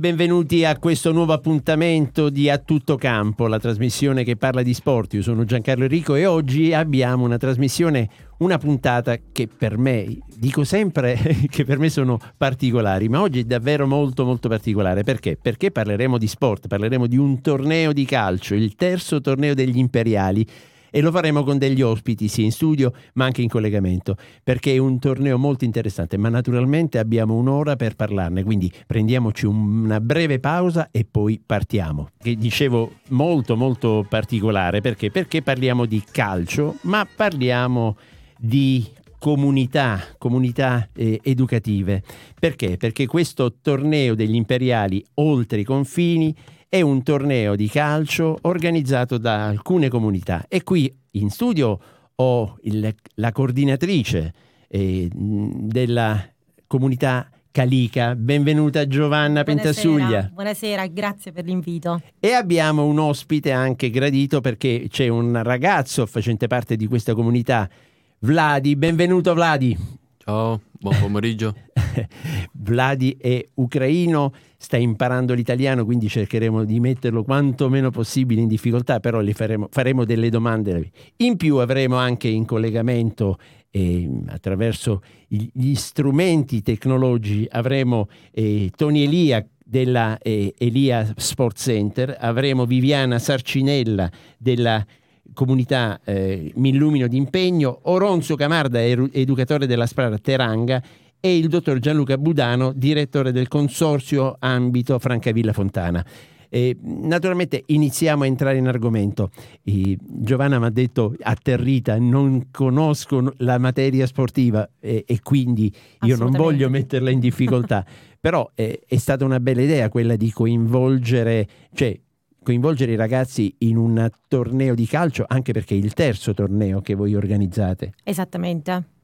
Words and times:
Benvenuti 0.00 0.64
a 0.64 0.78
questo 0.78 1.12
nuovo 1.12 1.34
appuntamento 1.34 2.30
di 2.30 2.48
A 2.48 2.56
Tutto 2.56 2.96
Campo, 2.96 3.46
la 3.46 3.58
trasmissione 3.58 4.24
che 4.24 4.34
parla 4.34 4.62
di 4.62 4.72
sport. 4.72 5.12
Io 5.12 5.20
sono 5.20 5.44
Giancarlo 5.44 5.82
Enrico 5.82 6.14
e 6.14 6.24
oggi 6.24 6.72
abbiamo 6.72 7.26
una 7.26 7.36
trasmissione, 7.36 8.08
una 8.38 8.56
puntata 8.56 9.18
che 9.30 9.46
per 9.46 9.76
me, 9.76 10.20
dico 10.34 10.64
sempre 10.64 11.18
che 11.50 11.66
per 11.66 11.78
me 11.78 11.90
sono 11.90 12.18
particolari, 12.34 13.10
ma 13.10 13.20
oggi 13.20 13.40
è 13.40 13.44
davvero 13.44 13.86
molto 13.86 14.24
molto 14.24 14.48
particolare. 14.48 15.02
Perché? 15.02 15.36
Perché 15.36 15.70
parleremo 15.70 16.16
di 16.16 16.26
sport, 16.26 16.66
parleremo 16.66 17.06
di 17.06 17.18
un 17.18 17.42
torneo 17.42 17.92
di 17.92 18.06
calcio, 18.06 18.54
il 18.54 18.76
terzo 18.76 19.20
torneo 19.20 19.52
degli 19.52 19.76
imperiali 19.76 20.46
e 20.90 21.00
lo 21.00 21.10
faremo 21.10 21.42
con 21.42 21.58
degli 21.58 21.82
ospiti 21.82 22.28
sia 22.28 22.44
in 22.44 22.52
studio 22.52 22.92
ma 23.14 23.24
anche 23.24 23.42
in 23.42 23.48
collegamento 23.48 24.16
perché 24.42 24.74
è 24.74 24.78
un 24.78 24.98
torneo 24.98 25.38
molto 25.38 25.64
interessante 25.64 26.16
ma 26.16 26.28
naturalmente 26.28 26.98
abbiamo 26.98 27.34
un'ora 27.34 27.76
per 27.76 27.96
parlarne 27.96 28.42
quindi 28.42 28.72
prendiamoci 28.86 29.46
una 29.46 30.00
breve 30.00 30.40
pausa 30.40 30.88
e 30.90 31.06
poi 31.08 31.40
partiamo 31.44 32.10
che 32.18 32.36
dicevo 32.36 32.92
molto 33.08 33.56
molto 33.56 34.06
particolare 34.08 34.80
perché 34.80 35.10
perché 35.10 35.42
parliamo 35.42 35.86
di 35.86 36.02
calcio 36.10 36.76
ma 36.82 37.06
parliamo 37.14 37.96
di 38.38 38.98
comunità, 39.20 40.00
comunità 40.16 40.88
eh, 40.96 41.20
educative. 41.22 42.02
Perché? 42.38 42.78
Perché 42.78 43.06
questo 43.06 43.58
torneo 43.60 44.14
degli 44.14 44.34
imperiali 44.34 45.04
oltre 45.16 45.60
i 45.60 45.64
confini 45.64 46.34
è 46.72 46.80
un 46.82 47.02
torneo 47.02 47.56
di 47.56 47.68
calcio 47.68 48.38
organizzato 48.42 49.18
da 49.18 49.48
alcune 49.48 49.88
comunità 49.88 50.44
e 50.46 50.62
qui 50.62 50.96
in 51.12 51.28
studio 51.28 51.80
ho 52.14 52.56
il, 52.62 52.94
la 53.14 53.32
coordinatrice 53.32 54.32
eh, 54.68 55.08
della 55.12 56.24
comunità 56.68 57.28
Calica. 57.50 58.14
Benvenuta 58.14 58.86
Giovanna 58.86 59.42
Buonasera. 59.42 59.72
Pentasuglia. 59.72 60.30
Buonasera, 60.32 60.86
grazie 60.86 61.32
per 61.32 61.44
l'invito. 61.44 62.00
E 62.20 62.34
abbiamo 62.34 62.84
un 62.84 63.00
ospite 63.00 63.50
anche 63.50 63.90
gradito 63.90 64.40
perché 64.40 64.86
c'è 64.88 65.08
un 65.08 65.42
ragazzo 65.42 66.06
facente 66.06 66.46
parte 66.46 66.76
di 66.76 66.86
questa 66.86 67.14
comunità, 67.14 67.68
Vladi. 68.20 68.76
Benvenuto 68.76 69.34
Vladi. 69.34 69.76
Ciao, 70.18 70.60
buon 70.70 70.96
pomeriggio. 71.00 71.52
Vladi 72.52 73.16
è 73.18 73.44
ucraino, 73.54 74.32
sta 74.56 74.76
imparando 74.76 75.34
l'italiano, 75.34 75.84
quindi 75.84 76.08
cercheremo 76.08 76.64
di 76.64 76.80
metterlo 76.80 77.22
quanto 77.22 77.68
meno 77.68 77.90
possibile 77.90 78.40
in 78.40 78.48
difficoltà, 78.48 79.00
però 79.00 79.20
gli 79.20 79.32
faremo, 79.32 79.68
faremo 79.70 80.04
delle 80.04 80.30
domande. 80.30 80.90
In 81.16 81.36
più 81.36 81.56
avremo 81.56 81.96
anche 81.96 82.28
in 82.28 82.44
collegamento 82.44 83.38
eh, 83.70 84.08
attraverso 84.26 85.02
gli 85.28 85.74
strumenti 85.74 86.62
tecnologici, 86.62 87.46
avremo 87.50 88.08
eh, 88.32 88.70
Tony 88.74 89.04
Elia 89.04 89.46
della 89.64 90.18
eh, 90.18 90.52
Elia 90.58 91.12
Sport 91.16 91.56
Center, 91.56 92.16
avremo 92.18 92.66
Viviana 92.66 93.18
Sarcinella 93.20 94.10
della 94.36 94.84
comunità 95.32 96.00
eh, 96.04 96.50
Millumino 96.56 97.06
d'impegno, 97.06 97.78
Oronzo 97.82 98.34
Camarda, 98.34 98.82
educatore 98.82 99.66
della 99.66 99.86
Sprara 99.86 100.18
Teranga 100.18 100.82
e 101.20 101.36
il 101.36 101.48
dottor 101.48 101.78
Gianluca 101.78 102.16
Budano, 102.16 102.72
direttore 102.72 103.30
del 103.30 103.46
consorzio 103.46 104.36
Ambito 104.38 104.98
Francavilla 104.98 105.52
Fontana. 105.52 106.04
E, 106.52 106.76
naturalmente 106.80 107.62
iniziamo 107.66 108.24
a 108.24 108.26
entrare 108.26 108.56
in 108.56 108.66
argomento. 108.66 109.30
E 109.62 109.96
Giovanna 110.00 110.58
mi 110.58 110.66
ha 110.66 110.70
detto 110.70 111.14
atterrita, 111.20 111.98
non 111.98 112.48
conosco 112.50 113.34
la 113.38 113.58
materia 113.58 114.06
sportiva 114.06 114.68
e, 114.80 115.04
e 115.06 115.20
quindi 115.22 115.72
io 116.02 116.16
non 116.16 116.32
voglio 116.32 116.68
metterla 116.68 117.10
in 117.10 117.20
difficoltà, 117.20 117.84
però 118.18 118.50
eh, 118.54 118.82
è 118.84 118.96
stata 118.96 119.24
una 119.24 119.38
bella 119.38 119.62
idea 119.62 119.88
quella 119.88 120.16
di 120.16 120.32
coinvolgere, 120.32 121.46
cioè 121.72 121.96
coinvolgere 122.42 122.92
i 122.92 122.96
ragazzi 122.96 123.54
in 123.58 123.76
un 123.76 124.08
torneo 124.26 124.74
di 124.74 124.86
calcio, 124.86 125.24
anche 125.28 125.52
perché 125.52 125.74
è 125.74 125.78
il 125.78 125.92
terzo 125.92 126.34
torneo 126.34 126.80
che 126.80 126.94
voi 126.94 127.14
organizzate. 127.14 127.92
Esattamente. 128.02 128.98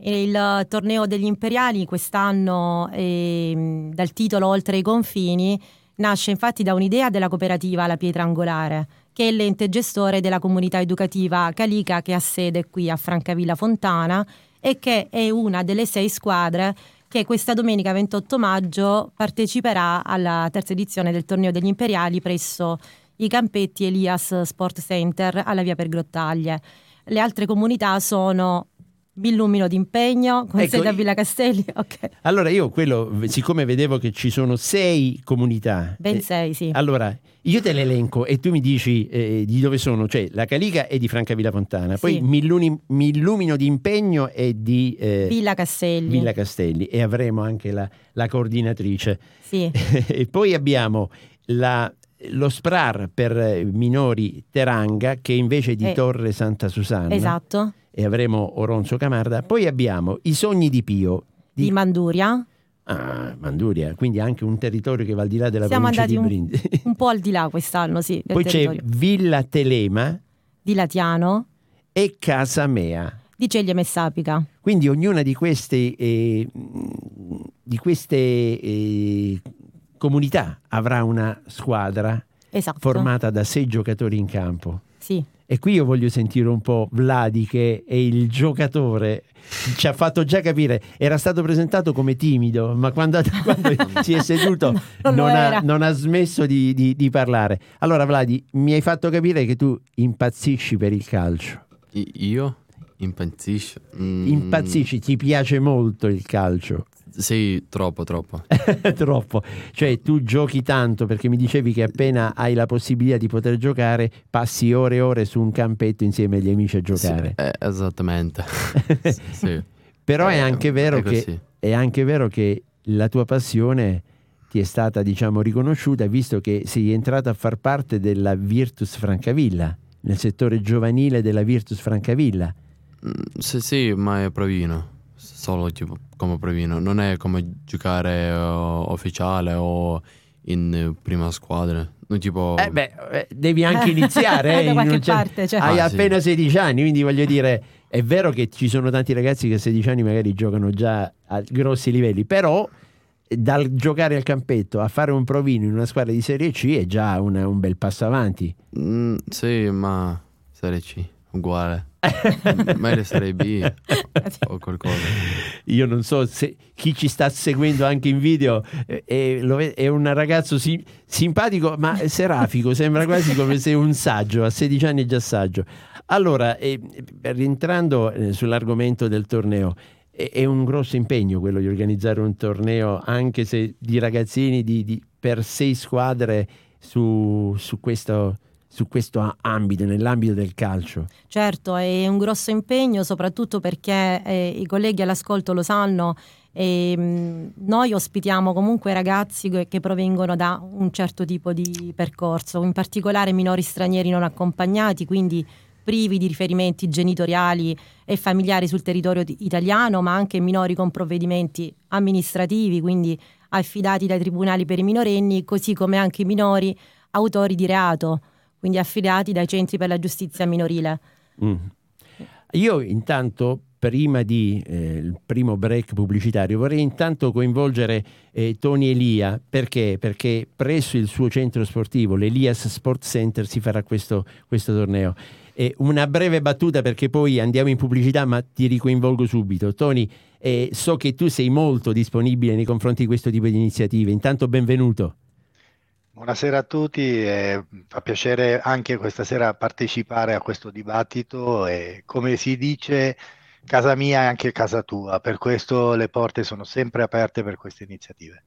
Il 0.00 0.66
torneo 0.68 1.06
degli 1.06 1.24
imperiali 1.24 1.84
quest'anno, 1.84 2.88
eh, 2.92 3.90
dal 3.92 4.12
titolo 4.12 4.46
Oltre 4.46 4.76
i 4.76 4.82
confini, 4.82 5.60
nasce 5.96 6.30
infatti 6.30 6.62
da 6.62 6.74
un'idea 6.74 7.10
della 7.10 7.28
cooperativa 7.28 7.86
La 7.86 7.96
Pietra 7.96 8.22
Angolare, 8.22 8.86
che 9.12 9.28
è 9.28 9.32
l'ente 9.32 9.68
gestore 9.68 10.20
della 10.20 10.38
comunità 10.38 10.80
educativa 10.80 11.50
Calica 11.52 12.02
che 12.02 12.14
ha 12.14 12.20
sede 12.20 12.68
qui 12.70 12.88
a 12.88 12.96
Francavilla 12.96 13.56
Fontana 13.56 14.24
e 14.60 14.78
che 14.78 15.08
è 15.10 15.30
una 15.30 15.64
delle 15.64 15.86
sei 15.86 16.08
squadre 16.08 16.74
che 17.08 17.24
questa 17.24 17.54
domenica 17.54 17.92
28 17.92 18.38
maggio 18.38 19.10
parteciperà 19.16 20.04
alla 20.04 20.48
terza 20.52 20.74
edizione 20.74 21.10
del 21.10 21.24
torneo 21.24 21.50
degli 21.50 21.66
imperiali 21.66 22.20
presso 22.20 22.78
i 23.16 23.28
campetti 23.28 23.84
Elias 23.86 24.42
Sport 24.42 24.80
Center 24.80 25.42
alla 25.44 25.62
via 25.62 25.74
per 25.74 25.88
Grottaglie. 25.88 26.60
Le 27.04 27.18
altre 27.18 27.46
comunità 27.46 27.98
sono 27.98 28.66
Billumino 29.18 29.66
d'impegno 29.66 30.46
con 30.46 30.60
ecco, 30.60 30.76
sede 30.76 30.88
a 30.88 30.92
Villa 30.92 31.14
Castelli. 31.14 31.64
Okay. 31.78 32.10
Allora 32.22 32.50
io 32.50 32.70
quello, 32.70 33.12
siccome 33.26 33.64
vedevo 33.64 33.98
che 33.98 34.10
ci 34.10 34.30
sono 34.30 34.56
sei 34.56 35.20
comunità. 35.22 35.94
Ben 35.98 36.16
eh, 36.16 36.20
sei, 36.20 36.52
sì. 36.52 36.70
Allora, 36.72 37.16
io 37.42 37.62
te 37.62 37.72
l'elenco 37.72 38.26
e 38.26 38.38
tu 38.40 38.50
mi 38.50 38.60
dici 38.60 39.06
eh, 39.06 39.44
di 39.46 39.60
dove 39.60 39.78
sono. 39.78 40.08
Cioè, 40.08 40.28
la 40.32 40.44
Calica 40.44 40.88
è 40.88 40.98
di 40.98 41.06
Francavilla 41.06 41.50
Fontana, 41.50 41.94
sì. 41.94 42.00
poi 42.00 42.20
Milluni, 42.20 42.76
Millumino 42.88 43.56
d'impegno 43.56 44.28
è 44.30 44.52
di 44.52 44.96
eh, 44.98 45.26
Villa 45.28 45.54
Castelli. 45.54 46.08
Villa 46.08 46.32
Castelli 46.32 46.86
e 46.86 47.00
avremo 47.00 47.42
anche 47.42 47.70
la, 47.70 47.88
la 48.14 48.28
coordinatrice. 48.28 49.18
Sì. 49.40 49.70
e 49.72 50.26
poi 50.26 50.52
abbiamo 50.52 51.10
la, 51.46 51.92
lo 52.30 52.48
SPRAR 52.48 53.08
per 53.12 53.64
minori 53.72 54.44
Teranga 54.50 55.16
che 55.20 55.32
invece 55.32 55.76
di 55.76 55.90
eh, 55.90 55.92
Torre 55.92 56.32
Santa 56.32 56.68
Susanna. 56.68 57.14
Esatto 57.14 57.72
e 57.98 58.04
avremo 58.04 58.60
Oronzo 58.60 58.96
Camarda. 58.96 59.42
Poi 59.42 59.66
abbiamo 59.66 60.20
I 60.22 60.32
Sogni 60.32 60.70
di 60.70 60.84
Pio. 60.84 61.24
Di, 61.52 61.64
di 61.64 61.70
Manduria. 61.72 62.46
Ah, 62.84 63.34
Manduria, 63.36 63.92
quindi 63.96 64.20
anche 64.20 64.44
un 64.44 64.56
territorio 64.56 65.04
che 65.04 65.14
va 65.14 65.22
al 65.22 65.28
di 65.28 65.36
là 65.36 65.50
della 65.50 65.66
Siamo 65.66 65.90
provincia 65.90 66.06
di 66.06 66.16
Brindisi. 66.16 66.68
Un, 66.72 66.80
un 66.86 66.94
po' 66.94 67.08
al 67.08 67.18
di 67.18 67.32
là 67.32 67.48
quest'anno, 67.48 68.00
sì. 68.00 68.22
Poi 68.24 68.44
territorio. 68.44 68.80
c'è 68.80 68.86
Villa 68.86 69.42
Telema. 69.42 70.16
Di 70.62 70.74
Latiano. 70.74 71.46
E 71.90 72.14
Casa 72.20 72.68
Mea. 72.68 73.12
Di 73.36 73.48
Ceglie 73.48 73.74
Messapica. 73.74 74.44
Quindi 74.60 74.88
ognuna 74.88 75.22
di 75.22 75.34
queste, 75.34 75.96
eh, 75.96 76.48
di 77.64 77.76
queste 77.78 78.16
eh, 78.16 79.40
comunità 79.98 80.60
avrà 80.68 81.04
una 81.04 81.38
squadra 81.46 82.24
esatto. 82.50 82.78
formata 82.80 83.30
da 83.30 83.44
sei 83.44 83.66
giocatori 83.66 84.16
in 84.16 84.26
campo. 84.26 84.80
Sì. 84.98 85.22
E 85.50 85.58
qui 85.58 85.72
io 85.72 85.86
voglio 85.86 86.10
sentire 86.10 86.46
un 86.48 86.60
po' 86.60 86.88
Vladi 86.92 87.46
che 87.46 87.82
è 87.86 87.94
il 87.94 88.28
giocatore, 88.28 89.24
ci 89.78 89.86
ha 89.86 89.94
fatto 89.94 90.22
già 90.22 90.42
capire, 90.42 90.82
era 90.98 91.16
stato 91.16 91.40
presentato 91.42 91.94
come 91.94 92.16
timido, 92.16 92.74
ma 92.74 92.92
quando, 92.92 93.22
quando 93.42 93.74
si 94.02 94.12
è 94.12 94.22
seduto 94.22 94.72
non, 95.04 95.14
non, 95.14 95.30
ha, 95.30 95.60
non 95.60 95.80
ha, 95.80 95.90
smesso 95.92 96.44
di, 96.44 96.74
di, 96.74 96.94
di, 96.94 97.08
parlare. 97.08 97.58
Allora 97.78 98.04
Vladi, 98.04 98.44
mi 98.52 98.74
hai 98.74 98.82
fatto 98.82 99.08
capire 99.08 99.46
che 99.46 99.56
tu 99.56 99.78
impazzisci 99.94 100.76
per 100.76 100.92
il 100.92 101.06
calcio. 101.06 101.64
Io? 101.92 102.56
Impazzisci? 102.98 103.80
Mm. 104.02 104.26
Impazzisci, 104.26 104.98
ti 104.98 105.16
piace 105.16 105.58
molto 105.60 106.08
il 106.08 106.20
calcio. 106.26 106.84
Sì, 107.18 107.66
troppo, 107.68 108.04
troppo. 108.04 108.44
troppo. 108.94 109.42
Cioè, 109.72 110.00
tu 110.02 110.22
giochi 110.22 110.62
tanto 110.62 111.04
perché 111.04 111.28
mi 111.28 111.36
dicevi 111.36 111.72
che 111.72 111.82
appena 111.82 112.32
hai 112.32 112.54
la 112.54 112.64
possibilità 112.64 113.16
di 113.16 113.26
poter 113.26 113.56
giocare, 113.56 114.08
passi 114.30 114.72
ore 114.72 114.96
e 114.96 115.00
ore 115.00 115.24
su 115.24 115.40
un 115.40 115.50
campetto 115.50 116.04
insieme 116.04 116.36
agli 116.36 116.48
amici 116.48 116.76
a 116.76 116.80
giocare. 116.80 117.34
Sì, 117.36 117.44
eh, 117.44 117.52
esattamente. 117.58 118.44
sì. 119.32 119.60
Però 120.04 120.30
eh, 120.30 120.34
è, 120.34 120.38
anche 120.38 120.68
è, 120.68 121.02
che, 121.02 121.40
è 121.58 121.72
anche 121.72 122.04
vero 122.04 122.28
che 122.28 122.62
la 122.82 123.08
tua 123.08 123.24
passione 123.24 124.02
ti 124.48 124.60
è 124.60 124.64
stata, 124.64 125.02
diciamo, 125.02 125.42
riconosciuta 125.42 126.06
visto 126.06 126.40
che 126.40 126.62
sei 126.66 126.92
entrato 126.92 127.30
a 127.30 127.34
far 127.34 127.56
parte 127.56 127.98
della 127.98 128.36
Virtus 128.36 128.96
Francavilla, 128.96 129.76
nel 130.02 130.18
settore 130.18 130.60
giovanile 130.60 131.20
della 131.20 131.42
Virtus 131.42 131.80
Francavilla. 131.80 132.54
Mm, 133.04 133.10
sì, 133.38 133.60
sì, 133.60 133.92
ma 133.96 134.22
è 134.22 134.30
provino 134.30 134.96
solo 135.34 135.70
tipo 135.70 135.96
come 136.16 136.38
provino, 136.38 136.78
non 136.78 137.00
è 137.00 137.16
come 137.16 137.44
giocare 137.64 138.30
uh, 138.30 138.90
ufficiale 138.90 139.54
o 139.54 140.02
in 140.46 140.94
prima 141.00 141.30
squadra. 141.30 141.86
Non 142.08 142.18
tipo... 142.18 142.56
Eh 142.58 142.70
beh, 142.70 142.92
eh, 143.12 143.28
devi 143.34 143.64
anche 143.64 143.90
iniziare. 143.92 144.60
eh, 144.60 144.64
da 144.64 144.72
qualche 144.72 144.98
parte, 145.00 145.46
cioè. 145.46 145.60
Hai 145.60 145.78
ah, 145.78 145.84
appena 145.84 146.16
sì. 146.20 146.30
16 146.30 146.58
anni, 146.58 146.80
quindi 146.82 147.02
voglio 147.02 147.24
dire, 147.24 147.62
è 147.88 148.02
vero 148.02 148.30
che 148.30 148.48
ci 148.48 148.68
sono 148.68 148.90
tanti 148.90 149.12
ragazzi 149.12 149.48
che 149.48 149.54
a 149.54 149.58
16 149.58 149.88
anni 149.90 150.02
magari 150.02 150.32
giocano 150.32 150.70
già 150.70 151.12
a 151.26 151.42
grossi 151.46 151.90
livelli, 151.90 152.24
però 152.24 152.68
dal 153.28 153.74
giocare 153.74 154.16
al 154.16 154.22
campetto 154.22 154.80
a 154.80 154.88
fare 154.88 155.12
un 155.12 155.24
provino 155.24 155.66
in 155.66 155.72
una 155.74 155.84
squadra 155.84 156.12
di 156.12 156.22
Serie 156.22 156.50
C 156.50 156.78
è 156.78 156.86
già 156.86 157.20
una, 157.20 157.46
un 157.46 157.60
bel 157.60 157.76
passo 157.76 158.06
avanti. 158.06 158.54
Mm, 158.78 159.16
sì, 159.28 159.68
ma 159.70 160.18
Serie 160.50 160.80
C, 160.80 161.04
uguale. 161.32 161.86
Meglio 162.76 163.02
Serie 163.02 163.34
B 163.34 163.72
o 164.46 164.58
qualcosa. 164.58 164.94
Io 165.64 165.86
non 165.86 166.02
so 166.02 166.26
se 166.26 166.56
chi 166.74 166.94
ci 166.94 167.08
sta 167.08 167.28
seguendo 167.28 167.84
anche 167.84 168.08
in 168.08 168.18
video 168.18 168.62
eh, 168.86 169.02
è, 169.04 169.74
è 169.74 169.88
un 169.88 170.12
ragazzo 170.14 170.58
si, 170.58 170.82
simpatico 171.04 171.74
ma 171.76 171.96
serafico, 172.06 172.72
sembra 172.72 173.04
quasi 173.04 173.34
come 173.34 173.58
se 173.58 173.74
un 173.74 173.94
saggio, 173.94 174.44
a 174.44 174.50
16 174.50 174.86
anni 174.86 175.02
è 175.02 175.06
già 175.06 175.20
saggio. 175.20 175.64
Allora, 176.06 176.56
eh, 176.56 176.80
rientrando 177.22 178.10
eh, 178.12 178.32
sull'argomento 178.32 179.08
del 179.08 179.26
torneo, 179.26 179.74
è, 180.10 180.30
è, 180.32 180.44
un 180.44 180.64
grosso 180.64 180.96
impegno 180.96 181.40
quello 181.40 181.58
di 181.58 181.66
organizzare 181.66 182.20
un 182.20 182.36
torneo, 182.36 183.00
anche 183.04 183.44
se 183.44 183.74
di 183.78 183.98
ragazzini 183.98 184.62
di, 184.62 184.84
di, 184.84 185.02
per 185.18 185.44
sei 185.44 185.74
squadre 185.74 186.48
su, 186.78 187.54
su 187.58 187.80
questo 187.80 188.38
su 188.68 188.86
questo 188.86 189.34
ambito, 189.40 189.84
nell'ambito 189.86 190.34
del 190.34 190.54
calcio. 190.54 191.06
Certo, 191.26 191.74
è 191.74 192.06
un 192.06 192.18
grosso 192.18 192.50
impegno, 192.50 193.02
soprattutto 193.02 193.60
perché 193.60 194.22
eh, 194.22 194.48
i 194.56 194.66
colleghi 194.66 195.02
all'ascolto 195.02 195.54
lo 195.54 195.62
sanno. 195.62 196.14
E, 196.52 196.94
mh, 196.96 197.02
mm, 197.02 197.46
noi 197.66 197.92
ospitiamo 197.94 198.52
comunque 198.52 198.92
ragazzi 198.92 199.48
che, 199.48 199.68
che, 199.68 199.80
provengono 199.80 200.36
da 200.36 200.62
un 200.62 200.92
certo 200.92 201.24
tipo 201.24 201.52
di 201.52 201.92
percorso, 201.96 202.62
in 202.62 202.72
particolare 202.72 203.32
minori 203.32 203.62
stranieri 203.62 204.10
non 204.10 204.22
accompagnati, 204.22 205.06
quindi 205.06 205.44
privi 205.82 206.18
di 206.18 206.26
riferimenti 206.26 206.88
genitoriali 206.90 207.74
e 208.04 208.16
familiari 208.16 208.68
sul 208.68 208.82
territorio 208.82 209.24
italiano, 209.38 210.02
ma 210.02 210.14
anche 210.14 210.38
minori 210.38 210.74
con 210.74 210.90
provvedimenti 210.90 211.74
amministrativi, 211.88 212.82
quindi 212.82 213.18
affidati 213.50 214.06
dai 214.06 214.18
tribunali 214.18 214.66
per 214.66 214.78
i 214.78 214.82
minorenni, 214.82 215.44
così 215.44 215.72
come 215.72 215.96
anche 215.96 216.22
i 216.22 216.24
minori 216.26 216.78
autori 217.12 217.54
di 217.54 217.64
reato 217.64 218.20
quindi 218.58 218.78
affidati 218.78 219.32
dai 219.32 219.46
centri 219.46 219.78
per 219.78 219.88
la 219.88 219.98
giustizia 219.98 220.46
minorile. 220.46 221.00
Mm. 221.44 221.54
Io 222.52 222.80
intanto, 222.80 223.60
prima 223.78 224.22
di 224.22 224.62
eh, 224.66 225.12
primo 225.24 225.56
break 225.56 225.92
pubblicitario, 225.92 226.58
vorrei 226.58 226.80
intanto 226.80 227.30
coinvolgere 227.30 228.02
eh, 228.32 228.56
Tony 228.58 228.88
Elia, 228.88 229.40
perché? 229.48 229.98
Perché 230.00 230.48
presso 230.54 230.96
il 230.96 231.08
suo 231.08 231.28
centro 231.28 231.64
sportivo, 231.64 232.16
l'Elias 232.16 232.66
Sport 232.68 233.04
Center, 233.04 233.46
si 233.46 233.60
farà 233.60 233.82
questo, 233.82 234.24
questo 234.46 234.72
torneo. 234.72 235.14
E 235.52 235.74
una 235.78 236.06
breve 236.06 236.40
battuta 236.40 236.82
perché 236.82 237.10
poi 237.10 237.38
andiamo 237.38 237.68
in 237.68 237.76
pubblicità, 237.76 238.24
ma 238.24 238.40
ti 238.40 238.66
ricoinvolgo 238.66 239.26
subito. 239.26 239.74
Tony, 239.74 240.08
eh, 240.38 240.70
so 240.72 240.96
che 240.96 241.14
tu 241.14 241.28
sei 241.28 241.50
molto 241.50 241.92
disponibile 241.92 242.54
nei 242.54 242.64
confronti 242.64 243.02
di 243.02 243.08
questo 243.08 243.28
tipo 243.28 243.46
di 243.46 243.56
iniziative. 243.56 244.10
Intanto 244.10 244.48
benvenuto. 244.48 245.16
Buonasera 246.18 246.58
a 246.58 246.62
tutti, 246.64 247.22
eh, 247.22 247.64
fa 247.86 248.00
piacere 248.00 248.58
anche 248.60 248.96
questa 248.96 249.22
sera 249.22 249.54
partecipare 249.54 250.34
a 250.34 250.40
questo 250.40 250.72
dibattito 250.72 251.64
e 251.68 252.02
come 252.04 252.34
si 252.34 252.56
dice 252.56 253.16
casa 253.64 253.94
mia 253.94 254.22
è 254.22 254.24
anche 254.24 254.50
casa 254.50 254.82
tua, 254.82 255.20
per 255.20 255.38
questo 255.38 255.94
le 255.94 256.08
porte 256.08 256.42
sono 256.42 256.64
sempre 256.64 257.04
aperte 257.04 257.44
per 257.44 257.56
queste 257.56 257.84
iniziative. 257.84 258.42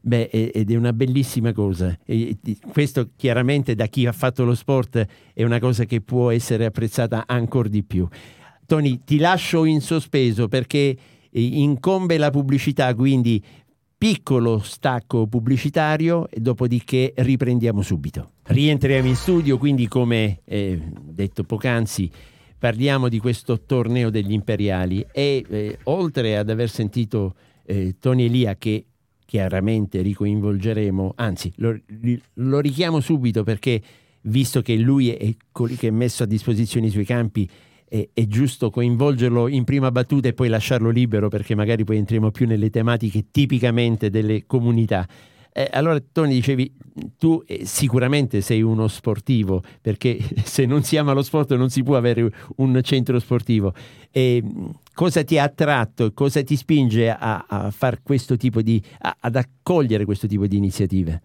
Beh, 0.00 0.30
ed 0.30 0.70
è 0.70 0.76
una 0.76 0.92
bellissima 0.92 1.52
cosa. 1.52 1.98
E 2.04 2.38
questo 2.72 3.10
chiaramente 3.16 3.74
da 3.74 3.86
chi 3.86 4.06
ha 4.06 4.12
fatto 4.12 4.44
lo 4.44 4.54
sport 4.54 5.04
è 5.34 5.42
una 5.42 5.58
cosa 5.58 5.86
che 5.86 6.00
può 6.00 6.30
essere 6.30 6.66
apprezzata 6.66 7.24
ancora 7.26 7.68
di 7.68 7.82
più. 7.82 8.06
Tony, 8.64 9.00
ti 9.02 9.18
lascio 9.18 9.64
in 9.64 9.80
sospeso 9.80 10.46
perché 10.46 10.78
eh, 10.78 11.42
incombe 11.42 12.16
la 12.16 12.30
pubblicità, 12.30 12.94
quindi 12.94 13.44
piccolo 13.98 14.60
stacco 14.60 15.26
pubblicitario 15.26 16.28
e 16.30 16.38
dopodiché 16.38 17.12
riprendiamo 17.16 17.82
subito. 17.82 18.30
Rientriamo 18.44 19.08
in 19.08 19.16
studio, 19.16 19.58
quindi 19.58 19.88
come 19.88 20.40
eh, 20.44 20.80
detto 21.02 21.42
poc'anzi 21.42 22.08
parliamo 22.56 23.08
di 23.08 23.18
questo 23.18 23.60
torneo 23.62 24.08
degli 24.08 24.32
imperiali 24.32 25.04
e 25.12 25.44
eh, 25.48 25.78
oltre 25.84 26.36
ad 26.36 26.48
aver 26.48 26.70
sentito 26.70 27.34
eh, 27.66 27.96
Tony 27.98 28.26
Elia 28.26 28.54
che 28.54 28.84
chiaramente 29.26 30.00
ricoinvolgeremo, 30.00 31.14
anzi 31.16 31.52
lo, 31.56 31.78
lo 32.34 32.60
richiamo 32.60 33.00
subito 33.00 33.42
perché 33.42 33.82
visto 34.22 34.62
che 34.62 34.76
lui 34.76 35.10
è 35.10 35.36
colui 35.52 35.76
che 35.76 35.88
è 35.88 35.90
messo 35.90 36.22
a 36.22 36.26
disposizione 36.26 36.86
i 36.86 36.90
suoi 36.90 37.04
campi 37.04 37.48
è, 37.88 38.08
è, 38.12 38.26
giusto 38.26 38.70
coinvolgerlo 38.70 39.48
in 39.48 39.64
prima 39.64 39.90
battuta 39.90 40.28
e 40.28 40.32
poi 40.32 40.48
lasciarlo 40.48 40.90
libero 40.90 41.28
perché 41.28 41.54
magari 41.54 41.84
poi 41.84 41.96
entriamo 41.96 42.30
più 42.30 42.46
nelle 42.46 42.70
tematiche 42.70 43.26
tipicamente 43.30 44.10
delle 44.10 44.44
comunità. 44.46 45.06
Eh, 45.52 45.68
allora 45.72 46.00
Tony 46.12 46.34
dicevi, 46.34 46.72
tu 47.18 47.42
eh, 47.46 47.64
sicuramente 47.64 48.42
sei 48.42 48.62
uno 48.62 48.86
sportivo 48.86 49.62
perché 49.80 50.18
se 50.44 50.66
non 50.66 50.82
si 50.84 50.96
ama 50.96 51.12
lo 51.12 51.22
sport 51.22 51.54
non 51.54 51.70
si 51.70 51.82
può 51.82 51.96
avere 51.96 52.30
un 52.56 52.78
centro 52.82 53.18
sportivo. 53.18 53.74
E, 54.10 54.42
cosa 54.94 55.24
ti 55.24 55.38
ha 55.38 55.44
attratto, 55.44 56.12
cosa 56.12 56.42
ti 56.42 56.54
spinge 56.54 57.10
a, 57.10 57.44
a 57.48 57.70
far 57.70 58.02
questo 58.02 58.36
tipo 58.36 58.62
di, 58.62 58.80
a, 59.00 59.16
ad 59.20 59.36
accogliere 59.36 60.04
questo 60.04 60.26
tipo 60.26 60.46
di 60.46 60.56
iniziative? 60.56 61.22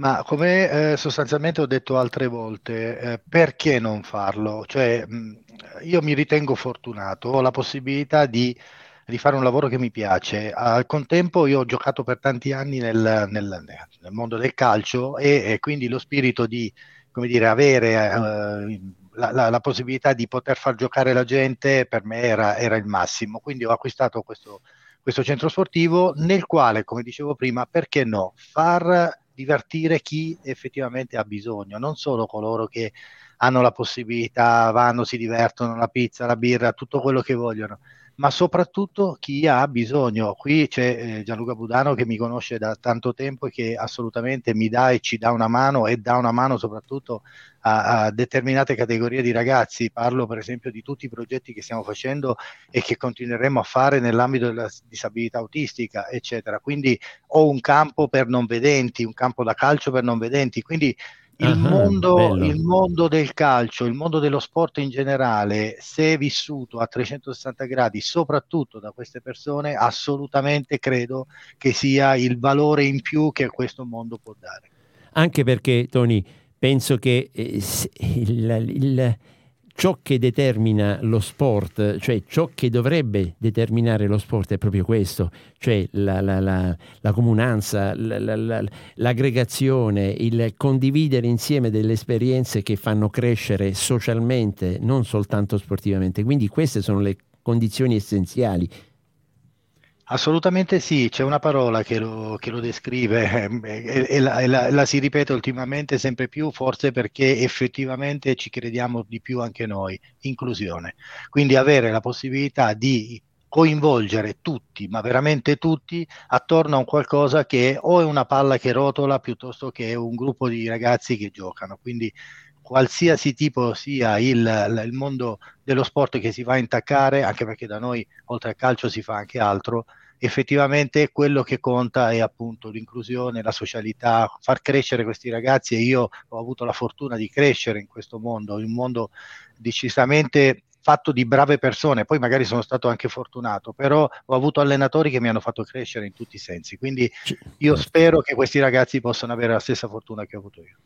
Ma 0.00 0.22
come 0.24 0.92
eh, 0.92 0.96
sostanzialmente 0.96 1.60
ho 1.60 1.66
detto 1.66 1.98
altre 1.98 2.26
volte, 2.26 2.98
eh, 2.98 3.20
perché 3.28 3.78
non 3.78 4.02
farlo? 4.02 4.64
Cioè, 4.66 5.04
mh, 5.06 5.42
io 5.82 6.00
mi 6.00 6.14
ritengo 6.14 6.54
fortunato, 6.54 7.28
ho 7.28 7.42
la 7.42 7.50
possibilità 7.50 8.24
di, 8.24 8.58
di, 9.04 9.18
fare 9.18 9.36
un 9.36 9.42
lavoro 9.44 9.68
che 9.68 9.78
mi 9.78 9.90
piace. 9.90 10.52
Al 10.52 10.86
contempo 10.86 11.46
io 11.46 11.60
ho 11.60 11.64
giocato 11.66 12.02
per 12.02 12.18
tanti 12.18 12.50
anni 12.52 12.78
nel, 12.78 13.26
nel, 13.28 13.62
nel 14.00 14.12
mondo 14.12 14.38
del 14.38 14.54
calcio 14.54 15.18
e, 15.18 15.52
e, 15.52 15.58
quindi 15.58 15.86
lo 15.86 15.98
spirito 15.98 16.46
di 16.46 16.72
come 17.10 17.26
dire, 17.26 17.46
avere 17.46 17.88
eh, 17.90 18.80
la, 19.16 19.32
la, 19.32 19.50
la, 19.50 19.60
possibilità 19.60 20.14
di 20.14 20.26
poter 20.28 20.56
far 20.56 20.76
giocare 20.76 21.12
la 21.12 21.24
gente 21.24 21.84
per 21.84 22.06
me 22.06 22.22
era, 22.22 22.56
era 22.56 22.76
il 22.76 22.86
massimo. 22.86 23.38
Quindi 23.38 23.66
ho 23.66 23.70
acquistato 23.70 24.22
questo, 24.22 24.62
questo 25.02 25.22
centro 25.22 25.50
sportivo 25.50 26.14
nel 26.16 26.46
quale, 26.46 26.84
come 26.84 27.02
dicevo 27.02 27.34
prima, 27.34 27.66
perché 27.66 28.04
no, 28.04 28.32
far 28.36 29.18
divertire 29.40 30.00
chi 30.00 30.38
effettivamente 30.42 31.16
ha 31.16 31.24
bisogno, 31.24 31.78
non 31.78 31.96
solo 31.96 32.26
coloro 32.26 32.66
che 32.66 32.92
hanno 33.38 33.62
la 33.62 33.72
possibilità, 33.72 34.70
vanno, 34.70 35.04
si 35.04 35.16
divertono, 35.16 35.74
la 35.76 35.88
pizza, 35.88 36.26
la 36.26 36.36
birra, 36.36 36.72
tutto 36.72 37.00
quello 37.00 37.22
che 37.22 37.34
vogliono, 37.34 37.78
ma 38.20 38.30
soprattutto 38.30 39.16
chi 39.18 39.46
ha 39.46 39.66
bisogno. 39.66 40.34
Qui 40.34 40.68
c'è 40.68 40.82
eh, 41.20 41.22
Gianluca 41.22 41.54
Budano 41.54 41.94
che 41.94 42.04
mi 42.04 42.18
conosce 42.18 42.58
da 42.58 42.76
tanto 42.78 43.14
tempo 43.14 43.46
e 43.46 43.50
che 43.50 43.74
assolutamente 43.76 44.54
mi 44.54 44.68
dà 44.68 44.90
e 44.90 45.00
ci 45.00 45.16
dà 45.16 45.30
una 45.32 45.48
mano 45.48 45.86
e 45.86 45.96
dà 45.96 46.18
una 46.18 46.30
mano 46.30 46.58
soprattutto 46.58 47.22
a, 47.60 48.04
a 48.04 48.10
determinate 48.10 48.74
categorie 48.74 49.22
di 49.22 49.30
ragazzi. 49.30 49.90
Parlo 49.90 50.26
per 50.26 50.36
esempio 50.36 50.70
di 50.70 50.82
tutti 50.82 51.06
i 51.06 51.08
progetti 51.08 51.54
che 51.54 51.62
stiamo 51.62 51.82
facendo 51.82 52.36
e 52.70 52.82
che 52.82 52.98
continueremo 52.98 53.58
a 53.58 53.62
fare 53.64 54.00
nell'ambito 54.00 54.48
della 54.48 54.68
disabilità 54.86 55.38
autistica, 55.38 56.10
eccetera. 56.10 56.58
Quindi 56.58 57.00
ho 57.28 57.48
un 57.48 57.60
campo 57.60 58.08
per 58.08 58.26
non 58.28 58.44
vedenti, 58.44 59.02
un 59.02 59.14
campo 59.14 59.44
da 59.44 59.54
calcio 59.54 59.90
per 59.90 60.02
non 60.02 60.18
vedenti. 60.18 60.60
Quindi 60.60 60.94
il, 61.40 61.48
uh-huh, 61.48 61.68
mondo, 61.68 62.36
il, 62.36 62.60
mondo, 62.60 63.08
del 63.08 63.32
calcio, 63.32 63.86
il 63.86 63.94
mondo 63.94 64.18
dello 64.18 64.40
sport 64.40 64.78
in 64.78 64.90
generale, 64.90 65.76
se 65.80 66.18
vissuto 66.18 66.78
a 66.78 66.86
360 66.86 67.64
gradi, 67.64 68.00
soprattutto 68.00 68.78
da 68.78 68.90
queste 68.92 69.20
persone, 69.20 69.74
assolutamente 69.74 70.78
credo 70.78 71.26
che 71.56 71.72
sia 71.72 72.14
il 72.16 72.38
valore 72.38 72.84
in 72.84 73.00
più 73.00 73.32
che 73.32 73.48
questo 73.48 73.84
mondo 73.84 74.18
può 74.22 74.34
dare. 74.38 74.68
Anche 75.12 75.42
perché, 75.42 75.88
Tony, 75.90 76.22
penso 76.58 76.98
che 76.98 77.30
eh, 77.32 77.62
il, 78.00 78.64
il 78.68 79.18
ciò 79.80 79.96
che 80.02 80.18
determina 80.18 80.98
lo 81.00 81.20
sport, 81.20 81.96
cioè 82.00 82.22
ciò 82.26 82.50
che 82.54 82.68
dovrebbe 82.68 83.36
determinare 83.38 84.08
lo 84.08 84.18
sport 84.18 84.52
è 84.52 84.58
proprio 84.58 84.84
questo, 84.84 85.30
cioè 85.56 85.88
la, 85.92 86.20
la, 86.20 86.38
la, 86.38 86.76
la 87.00 87.12
comunanza, 87.12 87.94
l'aggregazione, 87.96 90.14
il 90.18 90.52
condividere 90.58 91.28
insieme 91.28 91.70
delle 91.70 91.94
esperienze 91.94 92.62
che 92.62 92.76
fanno 92.76 93.08
crescere 93.08 93.72
socialmente, 93.72 94.76
non 94.82 95.06
soltanto 95.06 95.56
sportivamente. 95.56 96.24
Quindi 96.24 96.46
queste 96.48 96.82
sono 96.82 97.00
le 97.00 97.16
condizioni 97.40 97.94
essenziali 97.94 98.68
Assolutamente 100.12 100.80
sì, 100.80 101.08
c'è 101.08 101.22
una 101.22 101.38
parola 101.38 101.84
che 101.84 102.00
lo, 102.00 102.34
che 102.36 102.50
lo 102.50 102.58
descrive 102.58 103.46
e, 103.62 104.06
e, 104.08 104.18
la, 104.18 104.40
e 104.40 104.48
la, 104.48 104.68
la, 104.68 104.84
si 104.84 104.98
ripete 104.98 105.32
ultimamente 105.32 105.98
sempre 105.98 106.28
più, 106.28 106.50
forse 106.50 106.90
perché 106.90 107.38
effettivamente 107.38 108.34
ci 108.34 108.50
crediamo 108.50 109.04
di 109.06 109.20
più 109.20 109.40
anche 109.40 109.66
noi, 109.66 110.00
inclusione. 110.22 110.96
Quindi 111.28 111.54
avere 111.54 111.92
la 111.92 112.00
possibilità 112.00 112.74
di 112.74 113.22
coinvolgere 113.46 114.38
tutti, 114.42 114.88
ma 114.88 115.00
veramente 115.00 115.56
tutti, 115.56 116.04
attorno 116.28 116.74
a 116.74 116.78
un 116.78 116.84
qualcosa 116.84 117.46
che 117.46 117.78
o 117.80 118.00
è 118.00 118.04
una 118.04 118.24
palla 118.24 118.58
che 118.58 118.72
rotola 118.72 119.20
piuttosto 119.20 119.70
che 119.70 119.94
un 119.94 120.16
gruppo 120.16 120.48
di 120.48 120.66
ragazzi 120.66 121.16
che 121.16 121.30
giocano. 121.30 121.78
Quindi 121.80 122.12
qualsiasi 122.60 123.32
tipo 123.34 123.74
sia 123.74 124.18
il, 124.18 124.82
il 124.84 124.92
mondo 124.92 125.38
dello 125.62 125.84
sport 125.84 126.18
che 126.18 126.32
si 126.32 126.42
va 126.42 126.54
a 126.54 126.58
intaccare, 126.58 127.22
anche 127.22 127.44
perché 127.44 127.66
da 127.66 127.78
noi 127.78 128.04
oltre 128.26 128.50
al 128.50 128.56
calcio 128.56 128.88
si 128.88 129.02
fa 129.02 129.14
anche 129.14 129.38
altro, 129.38 129.86
effettivamente 130.22 131.10
quello 131.10 131.42
che 131.42 131.58
conta 131.60 132.10
è 132.12 132.20
appunto 132.20 132.68
l'inclusione, 132.68 133.42
la 133.42 133.50
socialità, 133.50 134.30
far 134.40 134.60
crescere 134.60 135.02
questi 135.02 135.30
ragazzi. 135.30 135.74
E 135.74 135.80
io 135.80 136.10
ho 136.28 136.38
avuto 136.38 136.64
la 136.64 136.72
fortuna 136.72 137.16
di 137.16 137.28
crescere 137.28 137.80
in 137.80 137.86
questo 137.86 138.18
mondo, 138.18 138.54
un 138.54 138.72
mondo 138.72 139.10
decisamente 139.56 140.64
fatto 140.82 141.12
di 141.12 141.26
brave 141.26 141.58
persone, 141.58 142.04
poi 142.04 142.18
magari 142.18 142.44
sono 142.44 142.62
stato 142.62 142.88
anche 142.88 143.08
fortunato, 143.08 143.72
però 143.72 144.08
ho 144.26 144.34
avuto 144.34 144.60
allenatori 144.60 145.10
che 145.10 145.20
mi 145.20 145.28
hanno 145.28 145.40
fatto 145.40 145.62
crescere 145.62 146.06
in 146.06 146.12
tutti 146.12 146.36
i 146.36 146.38
sensi, 146.38 146.78
quindi 146.78 147.10
io 147.58 147.76
spero 147.76 148.20
che 148.20 148.34
questi 148.34 148.58
ragazzi 148.60 149.00
possano 149.00 149.32
avere 149.32 149.52
la 149.52 149.60
stessa 149.60 149.88
fortuna 149.88 150.24
che 150.24 150.36
ho 150.36 150.38
avuto 150.38 150.62
io. 150.62 150.76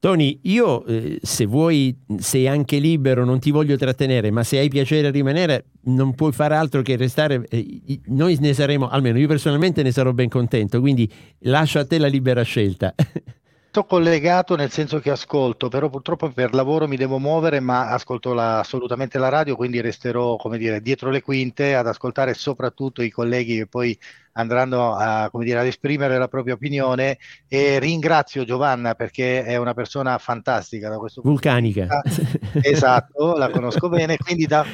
Tony, 0.00 0.38
io 0.42 0.84
eh, 0.86 1.18
se 1.20 1.44
vuoi 1.44 1.96
sei 2.18 2.46
anche 2.46 2.78
libero, 2.78 3.24
non 3.24 3.40
ti 3.40 3.50
voglio 3.50 3.76
trattenere, 3.76 4.30
ma 4.30 4.44
se 4.44 4.58
hai 4.58 4.68
piacere 4.68 5.08
a 5.08 5.10
rimanere 5.10 5.64
non 5.84 6.14
puoi 6.14 6.30
fare 6.30 6.54
altro 6.54 6.82
che 6.82 6.96
restare, 6.96 7.44
eh, 7.48 8.00
noi 8.06 8.36
ne 8.40 8.54
saremo, 8.54 8.88
almeno 8.88 9.18
io 9.18 9.26
personalmente 9.26 9.82
ne 9.82 9.90
sarò 9.90 10.12
ben 10.12 10.28
contento, 10.28 10.78
quindi 10.80 11.10
lascio 11.40 11.80
a 11.80 11.86
te 11.86 11.98
la 11.98 12.06
libera 12.06 12.42
scelta. 12.42 12.94
Sto 13.70 13.84
collegato 13.84 14.56
nel 14.56 14.70
senso 14.70 14.98
che 14.98 15.10
ascolto, 15.10 15.68
però 15.68 15.90
purtroppo 15.90 16.30
per 16.30 16.54
lavoro 16.54 16.88
mi 16.88 16.96
devo 16.96 17.18
muovere, 17.18 17.60
ma 17.60 17.90
ascolto 17.90 18.32
la, 18.32 18.60
assolutamente 18.60 19.18
la 19.18 19.28
radio, 19.28 19.56
quindi 19.56 19.80
resterò, 19.80 20.36
come 20.36 20.58
dire, 20.58 20.80
dietro 20.80 21.10
le 21.10 21.22
quinte 21.22 21.74
ad 21.74 21.86
ascoltare 21.86 22.34
soprattutto 22.34 23.02
i 23.02 23.10
colleghi 23.10 23.56
che 23.56 23.66
poi 23.66 23.98
andranno 24.38 24.94
a, 24.94 25.30
dire, 25.32 25.58
ad 25.58 25.66
esprimere 25.66 26.16
la 26.16 26.28
propria 26.28 26.54
opinione 26.54 27.18
e 27.48 27.78
ringrazio 27.78 28.44
Giovanna 28.44 28.94
perché 28.94 29.44
è 29.44 29.56
una 29.56 29.74
persona 29.74 30.16
fantastica 30.18 30.88
da 30.88 30.96
questo 30.96 31.20
vulcanica 31.22 31.86
punto 31.86 32.08
di 32.08 32.28
vista. 32.32 32.68
esatto 32.68 33.36
la 33.36 33.50
conosco 33.50 33.88
bene 33.90 34.16
quindi 34.16 34.46
da, 34.46 34.64